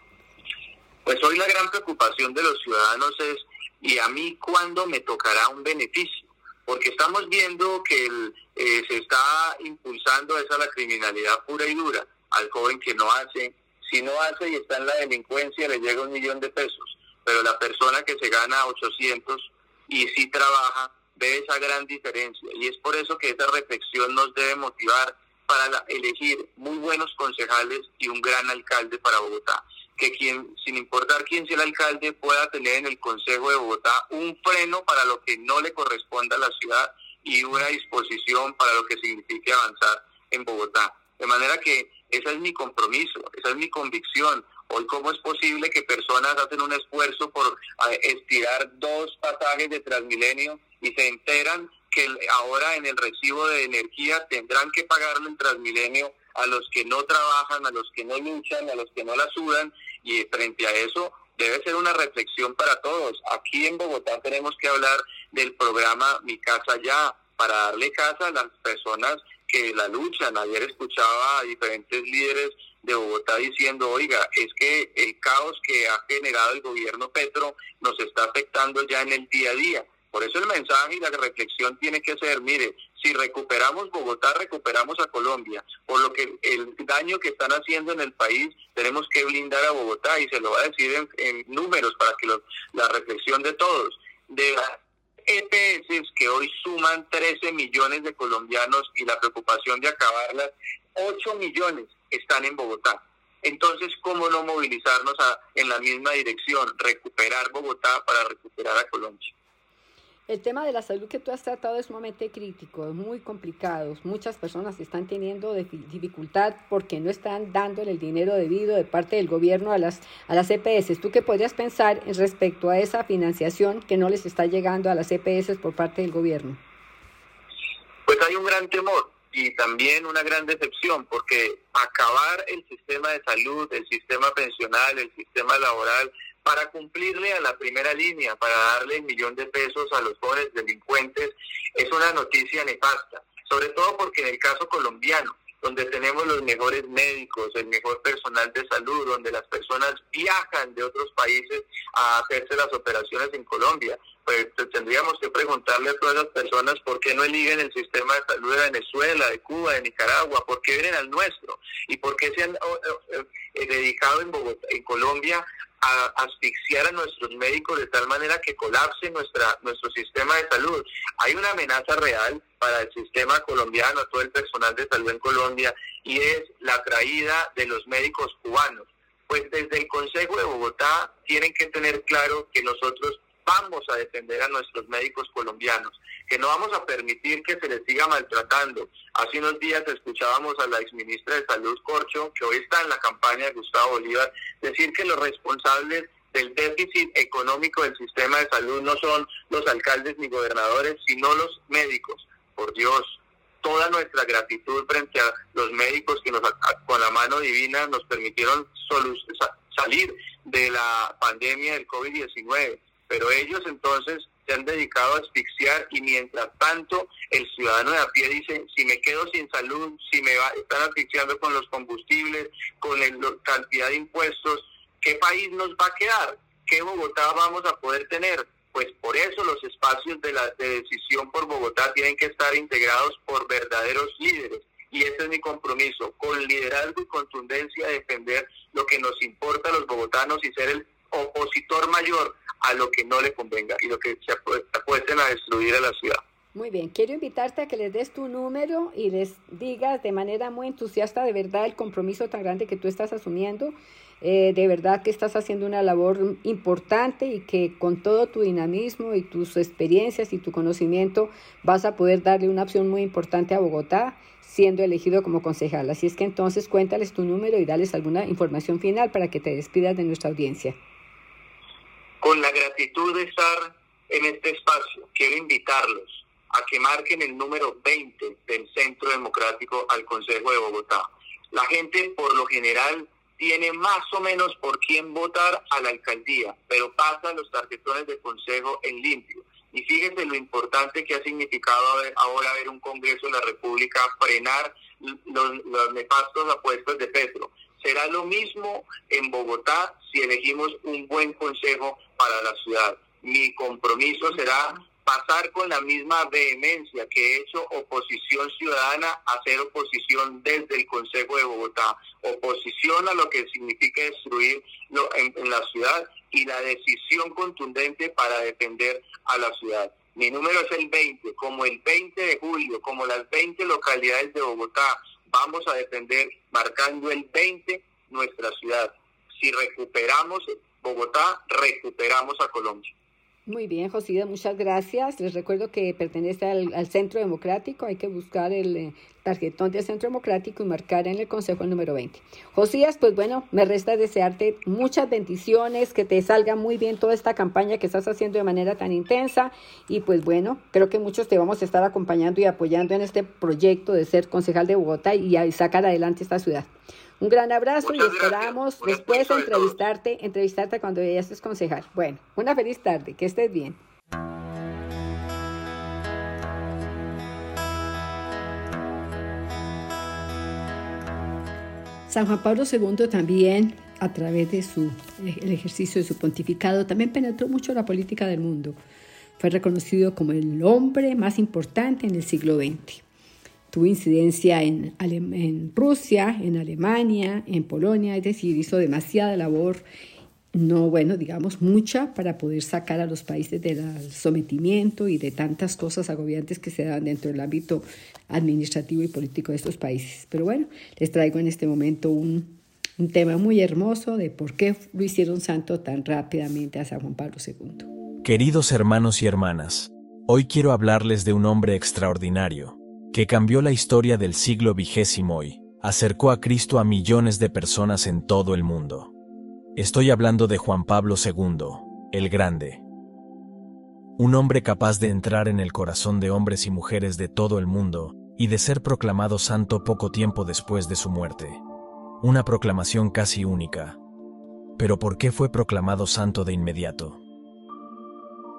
[1.04, 3.36] Pues hoy la gran preocupación de los ciudadanos es,
[3.80, 6.28] ¿y a mí cuándo me tocará un beneficio?
[6.64, 8.06] Porque estamos viendo que
[8.54, 13.52] eh, se está impulsando esa la criminalidad pura y dura al joven que no hace.
[13.90, 16.98] Si no hace y está en la delincuencia, le llega un millón de pesos.
[17.24, 19.50] Pero la persona que se gana 800
[19.88, 24.34] y sí trabaja, ve esa gran diferencia y es por eso que esa reflexión nos
[24.34, 25.16] debe motivar
[25.46, 29.64] para elegir muy buenos concejales y un gran alcalde para Bogotá.
[29.96, 34.06] Que quien, sin importar quién sea el alcalde, pueda tener en el Consejo de Bogotá
[34.10, 38.72] un freno para lo que no le corresponda a la ciudad y una disposición para
[38.74, 40.94] lo que signifique avanzar en Bogotá.
[41.18, 44.44] De manera que ese es mi compromiso, esa es mi convicción.
[44.68, 47.58] Hoy, ¿cómo es posible que personas hacen un esfuerzo por
[48.02, 54.26] estirar dos pasajes de Transmilenio y se enteran que ahora en el recibo de energía
[54.28, 58.68] tendrán que pagarle el Transmilenio a los que no trabajan, a los que no luchan,
[58.70, 62.80] a los que no la sudan y frente a eso debe ser una reflexión para
[62.80, 63.20] todos.
[63.32, 65.02] Aquí en Bogotá tenemos que hablar
[65.32, 69.16] del programa Mi Casa Ya para darle casa a las personas
[69.48, 70.36] que la luchan.
[70.36, 72.50] Ayer escuchaba a diferentes líderes
[72.82, 77.98] de Bogotá diciendo, oiga, es que el caos que ha generado el gobierno Petro nos
[78.00, 79.86] está afectando ya en el día a día.
[80.10, 84.98] Por eso el mensaje y la reflexión tiene que ser, mire, si recuperamos Bogotá, recuperamos
[85.00, 85.64] a Colombia.
[85.86, 89.70] Por lo que el daño que están haciendo en el país, tenemos que blindar a
[89.70, 93.98] Bogotá y se lo va a decir en, números para que la reflexión de todos.
[94.28, 94.72] De las
[95.24, 100.50] EPS que hoy suman 13 millones de colombianos y la preocupación de acabarlas,
[100.94, 103.02] 8 millones están en Bogotá.
[103.42, 105.14] Entonces, ¿cómo no movilizarnos
[105.56, 106.72] en la misma dirección?
[106.78, 109.34] Recuperar Bogotá para recuperar a Colombia.
[110.28, 113.96] El tema de la salud que tú has tratado es sumamente crítico, es muy complicado.
[114.04, 119.26] Muchas personas están teniendo dificultad porque no están dándole el dinero debido de parte del
[119.26, 121.00] gobierno a las, a las EPS.
[121.00, 125.10] ¿Tú qué podrías pensar respecto a esa financiación que no les está llegando a las
[125.10, 126.56] EPS por parte del gobierno?
[128.06, 133.22] Pues hay un gran temor y también una gran decepción porque acabar el sistema de
[133.24, 136.12] salud, el sistema pensional, el sistema laboral,
[136.42, 140.52] para cumplirle a la primera línea, para darle el millón de pesos a los jóvenes
[140.54, 141.30] delincuentes,
[141.74, 146.86] es una noticia nefasta, sobre todo porque en el caso colombiano, donde tenemos los mejores
[146.88, 151.62] médicos, el mejor personal de salud, donde las personas viajan de otros países
[151.94, 153.98] a hacerse las operaciones en Colombia.
[154.24, 158.34] Pues tendríamos que preguntarle a todas las personas por qué no eligen el sistema de
[158.34, 161.58] salud de Venezuela, de Cuba, de Nicaragua, por qué vienen al nuestro
[161.88, 165.44] y por qué se han eh, dedicado en, Bogotá, en Colombia
[165.82, 170.84] a asfixiar a nuestros médicos de tal manera que colapse nuestra, nuestro sistema de salud.
[171.18, 175.74] Hay una amenaza real para el sistema colombiano, todo el personal de salud en Colombia,
[176.04, 178.86] y es la traída de los médicos cubanos.
[179.26, 184.40] Pues desde el Consejo de Bogotá tienen que tener claro que nosotros vamos a defender
[184.40, 185.92] a nuestros médicos colombianos,
[186.28, 188.88] que no vamos a permitir que se les siga maltratando.
[189.14, 192.98] Hace unos días escuchábamos a la exministra de Salud, Corcho, que hoy está en la
[192.98, 198.80] campaña de Gustavo Bolívar, decir que los responsables del déficit económico del sistema de salud
[198.80, 202.26] no son los alcaldes ni gobernadores, sino los médicos.
[202.54, 203.02] Por Dios,
[203.60, 206.40] toda nuestra gratitud frente a los médicos que nos,
[206.86, 208.66] con la mano divina nos permitieron
[209.76, 210.14] salir
[210.44, 212.78] de la pandemia del COVID-19
[213.12, 218.08] pero ellos entonces se han dedicado a asfixiar y mientras tanto el ciudadano de a
[218.08, 222.48] pie dice, si me quedo sin salud, si me va, están asfixiando con los combustibles,
[222.78, 223.06] con la
[223.42, 224.64] cantidad de impuestos,
[225.00, 226.38] ¿qué país nos va a quedar?
[226.66, 228.46] ¿Qué Bogotá vamos a poder tener?
[228.72, 233.18] Pues por eso los espacios de, la, de decisión por Bogotá tienen que estar integrados
[233.26, 234.60] por verdaderos líderes.
[234.90, 239.72] Y ese es mi compromiso, con liderazgo y contundencia, defender lo que nos importa a
[239.72, 243.98] los bogotanos y ser el opositor mayor a lo que no le convenga y lo
[243.98, 246.18] que se apuesten a destruir a la ciudad.
[246.54, 250.50] Muy bien, quiero invitarte a que les des tu número y les digas de manera
[250.50, 253.72] muy entusiasta de verdad el compromiso tan grande que tú estás asumiendo.
[254.20, 259.14] Eh, de verdad que estás haciendo una labor importante y que con todo tu dinamismo
[259.14, 261.30] y tus experiencias y tu conocimiento
[261.64, 265.88] vas a poder darle una opción muy importante a Bogotá siendo elegido como concejal.
[265.88, 269.56] Así es que entonces cuéntales tu número y dales alguna información final para que te
[269.56, 270.76] despidas de nuestra audiencia.
[272.22, 273.74] Con la gratitud de estar
[274.08, 280.04] en este espacio, quiero invitarlos a que marquen el número 20 del Centro Democrático al
[280.04, 281.02] Consejo de Bogotá.
[281.50, 286.54] La gente por lo general tiene más o menos por quién votar a la alcaldía,
[286.68, 289.42] pero pasan los tarjetones de consejo en limpio.
[289.72, 294.72] Y fíjense lo importante que ha significado ahora ver un Congreso de la República frenar
[295.00, 297.50] los, los nefastos apuestos de Petro.
[297.82, 302.96] Será lo mismo en Bogotá si elegimos un buen consejo para la ciudad.
[303.22, 304.74] Mi compromiso será
[305.04, 310.86] pasar con la misma vehemencia que he hecho oposición ciudadana a hacer oposición desde el
[310.86, 314.62] Consejo de Bogotá, oposición a lo que significa destruir
[315.16, 319.92] en, la ciudad y la decisión contundente para defender a la ciudad.
[320.14, 324.42] Mi número es el 20, como el 20 de julio, como las 20 localidades de
[324.42, 325.00] Bogotá,
[325.32, 328.94] vamos a defender marcando el 20 nuestra ciudad.
[329.40, 330.44] Si recuperamos
[330.82, 332.94] Bogotá, recuperamos a Colombia.
[333.44, 335.18] Muy bien, Josías, muchas gracias.
[335.18, 337.86] Les recuerdo que pertenece al, Centro Democrático.
[337.86, 341.70] Hay que buscar el eh, tarjetón del Centro Democrático y marcar en el Consejo el
[341.70, 342.20] número 20.
[342.54, 347.34] Josías, pues bueno, me resta desearte muchas bendiciones, que te salga muy bien toda esta
[347.34, 349.50] campaña que estás haciendo de manera tan intensa.
[349.88, 353.24] Y pues bueno, creo que muchos te vamos a estar acompañando y apoyando en este
[353.24, 356.64] proyecto de ser concejal de Bogotá y sacar adelante esta ciudad.
[357.22, 361.84] Un gran abrazo y esperamos después entrevistarte, entrevistarte cuando ya estés concejal.
[361.94, 363.76] Bueno, una feliz tarde, que estés bien.
[372.08, 374.90] San Juan Pablo II también, a través de su,
[375.24, 378.74] el ejercicio de su pontificado, también penetró mucho la política del mundo.
[379.38, 383.11] Fue reconocido como el hombre más importante en el siglo XX.
[383.72, 389.78] Tuvo incidencia en, Rusia, en Alemania, en Polonia, es decir, hizo demasiada labor,
[390.52, 395.78] no, bueno, digamos, mucha para poder sacar a los países del sometimiento y de tantas
[395.78, 397.82] cosas agobiantes que se dan dentro del ámbito
[398.28, 400.26] administrativo y político de estos países.
[400.28, 400.66] Pero bueno,
[400.98, 402.44] les traigo en este momento un,
[402.98, 407.14] un tema muy hermoso de por qué lo hicieron santo tan rápidamente a San Juan
[407.14, 408.22] Pablo II.
[408.22, 409.90] Queridos hermanos y hermanas,
[410.26, 412.81] hoy quiero hablarles de un hombre extraordinario
[413.12, 418.06] que cambió la historia del siglo vigésimo y acercó a Cristo a millones de personas
[418.06, 419.12] en todo el mundo.
[419.76, 421.66] Estoy hablando de Juan Pablo II,
[422.12, 422.82] el Grande.
[424.18, 427.66] Un hombre capaz de entrar en el corazón de hombres y mujeres de todo el
[427.66, 431.48] mundo y de ser proclamado santo poco tiempo después de su muerte.
[432.22, 433.98] Una proclamación casi única.
[434.78, 437.20] Pero ¿por qué fue proclamado santo de inmediato?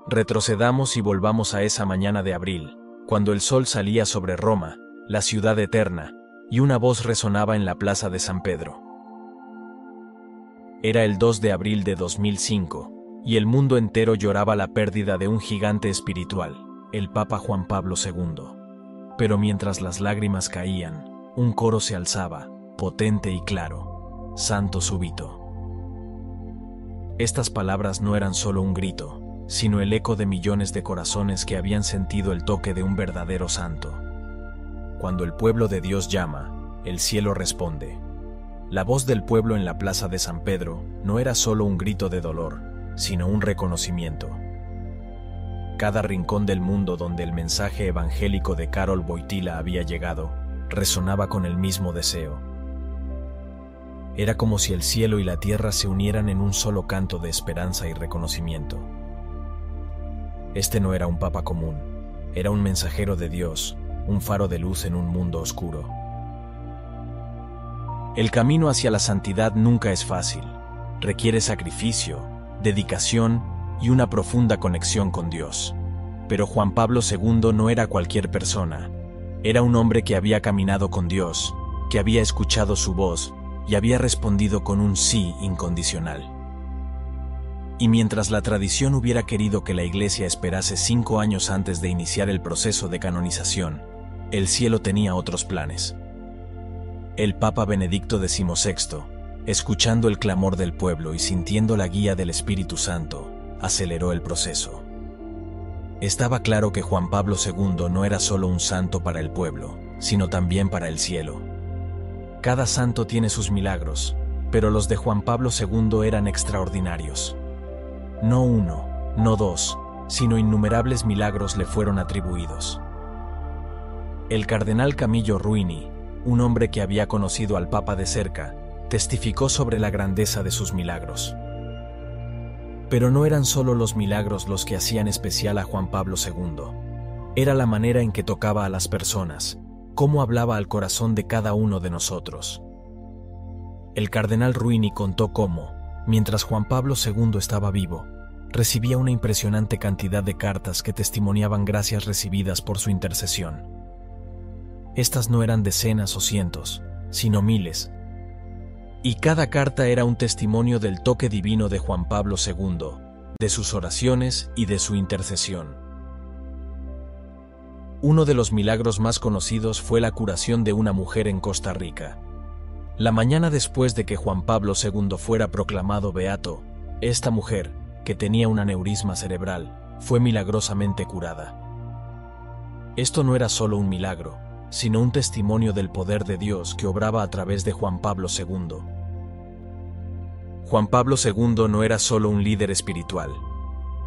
[0.08, 2.76] Retrocedamos y volvamos a esa mañana de abril,
[3.08, 4.78] cuando el sol salía sobre Roma,
[5.08, 6.14] la ciudad eterna,
[6.50, 8.82] y una voz resonaba en la plaza de San Pedro.
[10.82, 15.28] Era el 2 de abril de 2005, y el mundo entero lloraba la pérdida de
[15.28, 16.56] un gigante espiritual,
[16.92, 18.44] el Papa Juan Pablo II.
[19.18, 25.40] Pero mientras las lágrimas caían, un coro se alzaba, potente y claro, Santo súbito.
[27.18, 31.58] Estas palabras no eran solo un grito, sino el eco de millones de corazones que
[31.58, 33.94] habían sentido el toque de un verdadero santo.
[35.00, 38.00] Cuando el pueblo de Dios llama, el cielo responde.
[38.70, 42.10] La voz del pueblo en la plaza de San Pedro no era solo un grito
[42.10, 42.62] de dolor,
[42.96, 44.30] sino un reconocimiento.
[45.78, 50.32] Cada rincón del mundo donde el mensaje evangélico de Carol Boitila había llegado
[50.74, 52.40] resonaba con el mismo deseo.
[54.16, 57.30] Era como si el cielo y la tierra se unieran en un solo canto de
[57.30, 58.80] esperanza y reconocimiento.
[60.56, 61.76] Este no era un papa común,
[62.36, 63.76] era un mensajero de Dios,
[64.06, 65.90] un faro de luz en un mundo oscuro.
[68.16, 70.44] El camino hacia la santidad nunca es fácil,
[71.02, 72.20] requiere sacrificio,
[72.62, 73.44] dedicación
[73.82, 75.74] y una profunda conexión con Dios.
[76.30, 78.92] Pero Juan Pablo II no era cualquier persona,
[79.42, 81.56] era un hombre que había caminado con Dios,
[81.90, 83.34] que había escuchado su voz
[83.68, 86.33] y había respondido con un sí incondicional.
[87.80, 92.30] Y mientras la tradición hubiera querido que la Iglesia esperase cinco años antes de iniciar
[92.30, 93.82] el proceso de canonización,
[94.32, 95.96] el cielo tenía otros planes.
[97.18, 99.04] El Papa Benedicto XVI,
[99.46, 104.84] escuchando el clamor del pueblo y sintiendo la guía del Espíritu Santo, aceleró el proceso.
[106.02, 110.30] Estaba claro que Juan Pablo II no era solo un santo para el pueblo, sino
[110.30, 111.42] también para el cielo.
[112.42, 114.16] Cada santo tiene sus milagros,
[114.52, 117.38] pero los de Juan Pablo II eran extraordinarios.
[118.24, 118.86] No uno,
[119.18, 122.80] no dos, sino innumerables milagros le fueron atribuidos.
[124.30, 125.90] El cardenal Camillo Ruini,
[126.24, 128.56] un hombre que había conocido al Papa de cerca,
[128.90, 131.36] testificó sobre la grandeza de sus milagros.
[132.90, 136.64] Pero no eran solo los milagros los que hacían especial a Juan Pablo II.
[137.36, 139.60] Era la manera en que tocaba a las personas,
[139.96, 142.64] cómo hablaba al corazón de cada uno de nosotros.
[143.96, 148.06] El cardenal Ruini contó cómo, mientras Juan Pablo II estaba vivo,
[148.50, 153.64] recibía una impresionante cantidad de cartas que testimoniaban gracias recibidas por su intercesión.
[154.96, 157.92] Estas no eran decenas o cientos, sino miles.
[159.02, 162.78] Y cada carta era un testimonio del toque divino de Juan Pablo II,
[163.40, 165.76] de sus oraciones y de su intercesión.
[168.02, 172.20] Uno de los milagros más conocidos fue la curación de una mujer en Costa Rica.
[172.98, 176.62] La mañana después de que Juan Pablo II fuera proclamado beato,
[177.02, 177.72] esta mujer,
[178.06, 181.60] que tenía un aneurisma cerebral, fue milagrosamente curada.
[182.96, 184.38] Esto no era solo un milagro,
[184.70, 188.78] sino un testimonio del poder de Dios que obraba a través de Juan Pablo II.
[190.68, 193.32] Juan Pablo II no era solo un líder espiritual,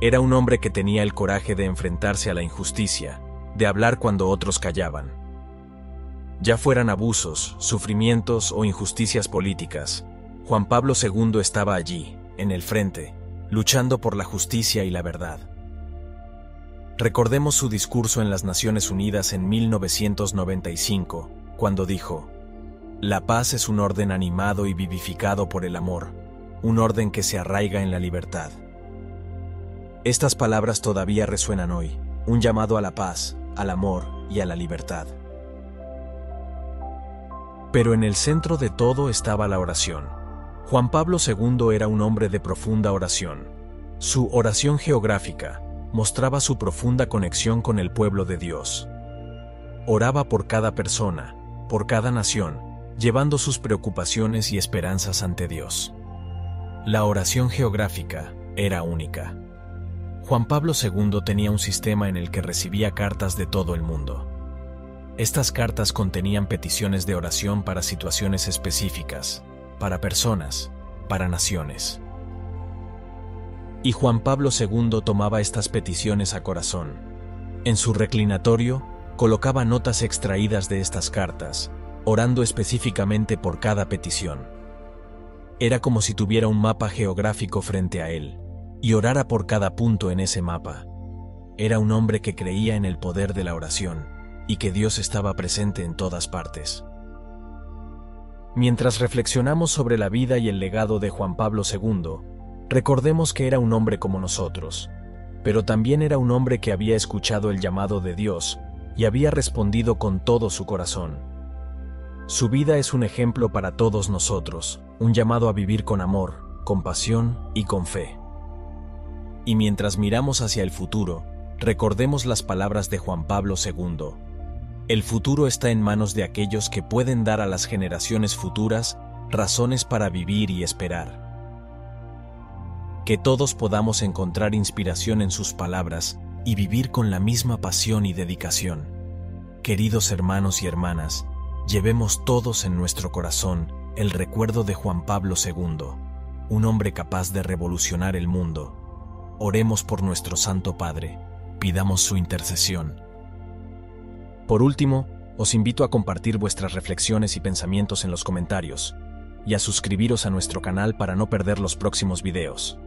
[0.01, 3.21] era un hombre que tenía el coraje de enfrentarse a la injusticia,
[3.57, 5.26] de hablar cuando otros callaban.
[6.41, 10.05] Ya fueran abusos, sufrimientos o injusticias políticas,
[10.47, 13.15] Juan Pablo II estaba allí, en el frente,
[13.51, 15.41] luchando por la justicia y la verdad.
[16.99, 22.29] Recordemos su discurso en las Naciones Unidas en 1995, cuando dijo,
[23.01, 26.13] La paz es un orden animado y vivificado por el amor,
[26.63, 28.51] un orden que se arraiga en la libertad.
[30.05, 34.55] Estas palabras todavía resuenan hoy, un llamado a la paz, al amor y a la
[34.55, 35.07] libertad.
[37.73, 40.05] Pero en el centro de todo estaba la oración.
[40.67, 43.49] Juan Pablo II era un hombre de profunda oración.
[43.99, 45.63] Su oración geográfica
[45.93, 48.89] mostraba su profunda conexión con el pueblo de Dios.
[49.87, 51.37] Oraba por cada persona,
[51.69, 52.59] por cada nación,
[52.99, 55.95] llevando sus preocupaciones y esperanzas ante Dios.
[56.85, 59.35] La oración geográfica era única.
[60.25, 64.29] Juan Pablo II tenía un sistema en el que recibía cartas de todo el mundo.
[65.19, 69.43] Estas cartas contenían peticiones de oración para situaciones específicas,
[69.79, 70.71] para personas,
[71.09, 72.03] para naciones.
[73.83, 76.99] Y Juan Pablo II tomaba estas peticiones a corazón.
[77.65, 78.87] En su reclinatorio,
[79.17, 81.71] colocaba notas extraídas de estas cartas,
[82.05, 84.47] orando específicamente por cada petición.
[85.59, 88.39] Era como si tuviera un mapa geográfico frente a él,
[88.83, 90.85] y orara por cada punto en ese mapa.
[91.57, 94.16] Era un hombre que creía en el poder de la oración
[94.47, 96.85] y que Dios estaba presente en todas partes.
[98.55, 103.59] Mientras reflexionamos sobre la vida y el legado de Juan Pablo II, recordemos que era
[103.59, 104.89] un hombre como nosotros,
[105.45, 108.59] pero también era un hombre que había escuchado el llamado de Dios
[108.97, 111.19] y había respondido con todo su corazón.
[112.27, 117.39] Su vida es un ejemplo para todos nosotros, un llamado a vivir con amor, compasión
[117.55, 118.19] y con fe.
[119.45, 121.25] Y mientras miramos hacia el futuro,
[121.59, 124.26] recordemos las palabras de Juan Pablo II.
[124.89, 128.99] El futuro está en manos de aquellos que pueden dar a las generaciones futuras
[129.31, 131.25] razones para vivir y esperar.
[133.05, 138.13] Que todos podamos encontrar inspiración en sus palabras y vivir con la misma pasión y
[138.13, 138.89] dedicación.
[139.63, 141.27] Queridos hermanos y hermanas,
[141.69, 145.87] llevemos todos en nuestro corazón el recuerdo de Juan Pablo II,
[146.49, 148.87] un hombre capaz de revolucionar el mundo
[149.39, 151.19] Oremos por nuestro Santo Padre,
[151.59, 153.06] pidamos su intercesión.
[154.47, 158.95] Por último, os invito a compartir vuestras reflexiones y pensamientos en los comentarios,
[159.45, 162.79] y a suscribiros a nuestro canal para no perder los próximos videos.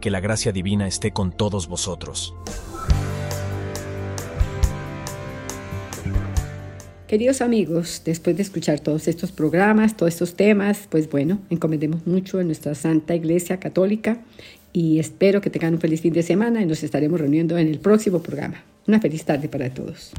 [0.00, 2.34] Que la gracia divina esté con todos vosotros.
[7.08, 12.40] Queridos amigos, después de escuchar todos estos programas, todos estos temas, pues bueno, encomendemos mucho
[12.40, 14.22] en nuestra Santa Iglesia Católica
[14.72, 17.78] y espero que tengan un feliz fin de semana y nos estaremos reuniendo en el
[17.80, 18.64] próximo programa.
[18.86, 20.12] Una feliz tarde para todos.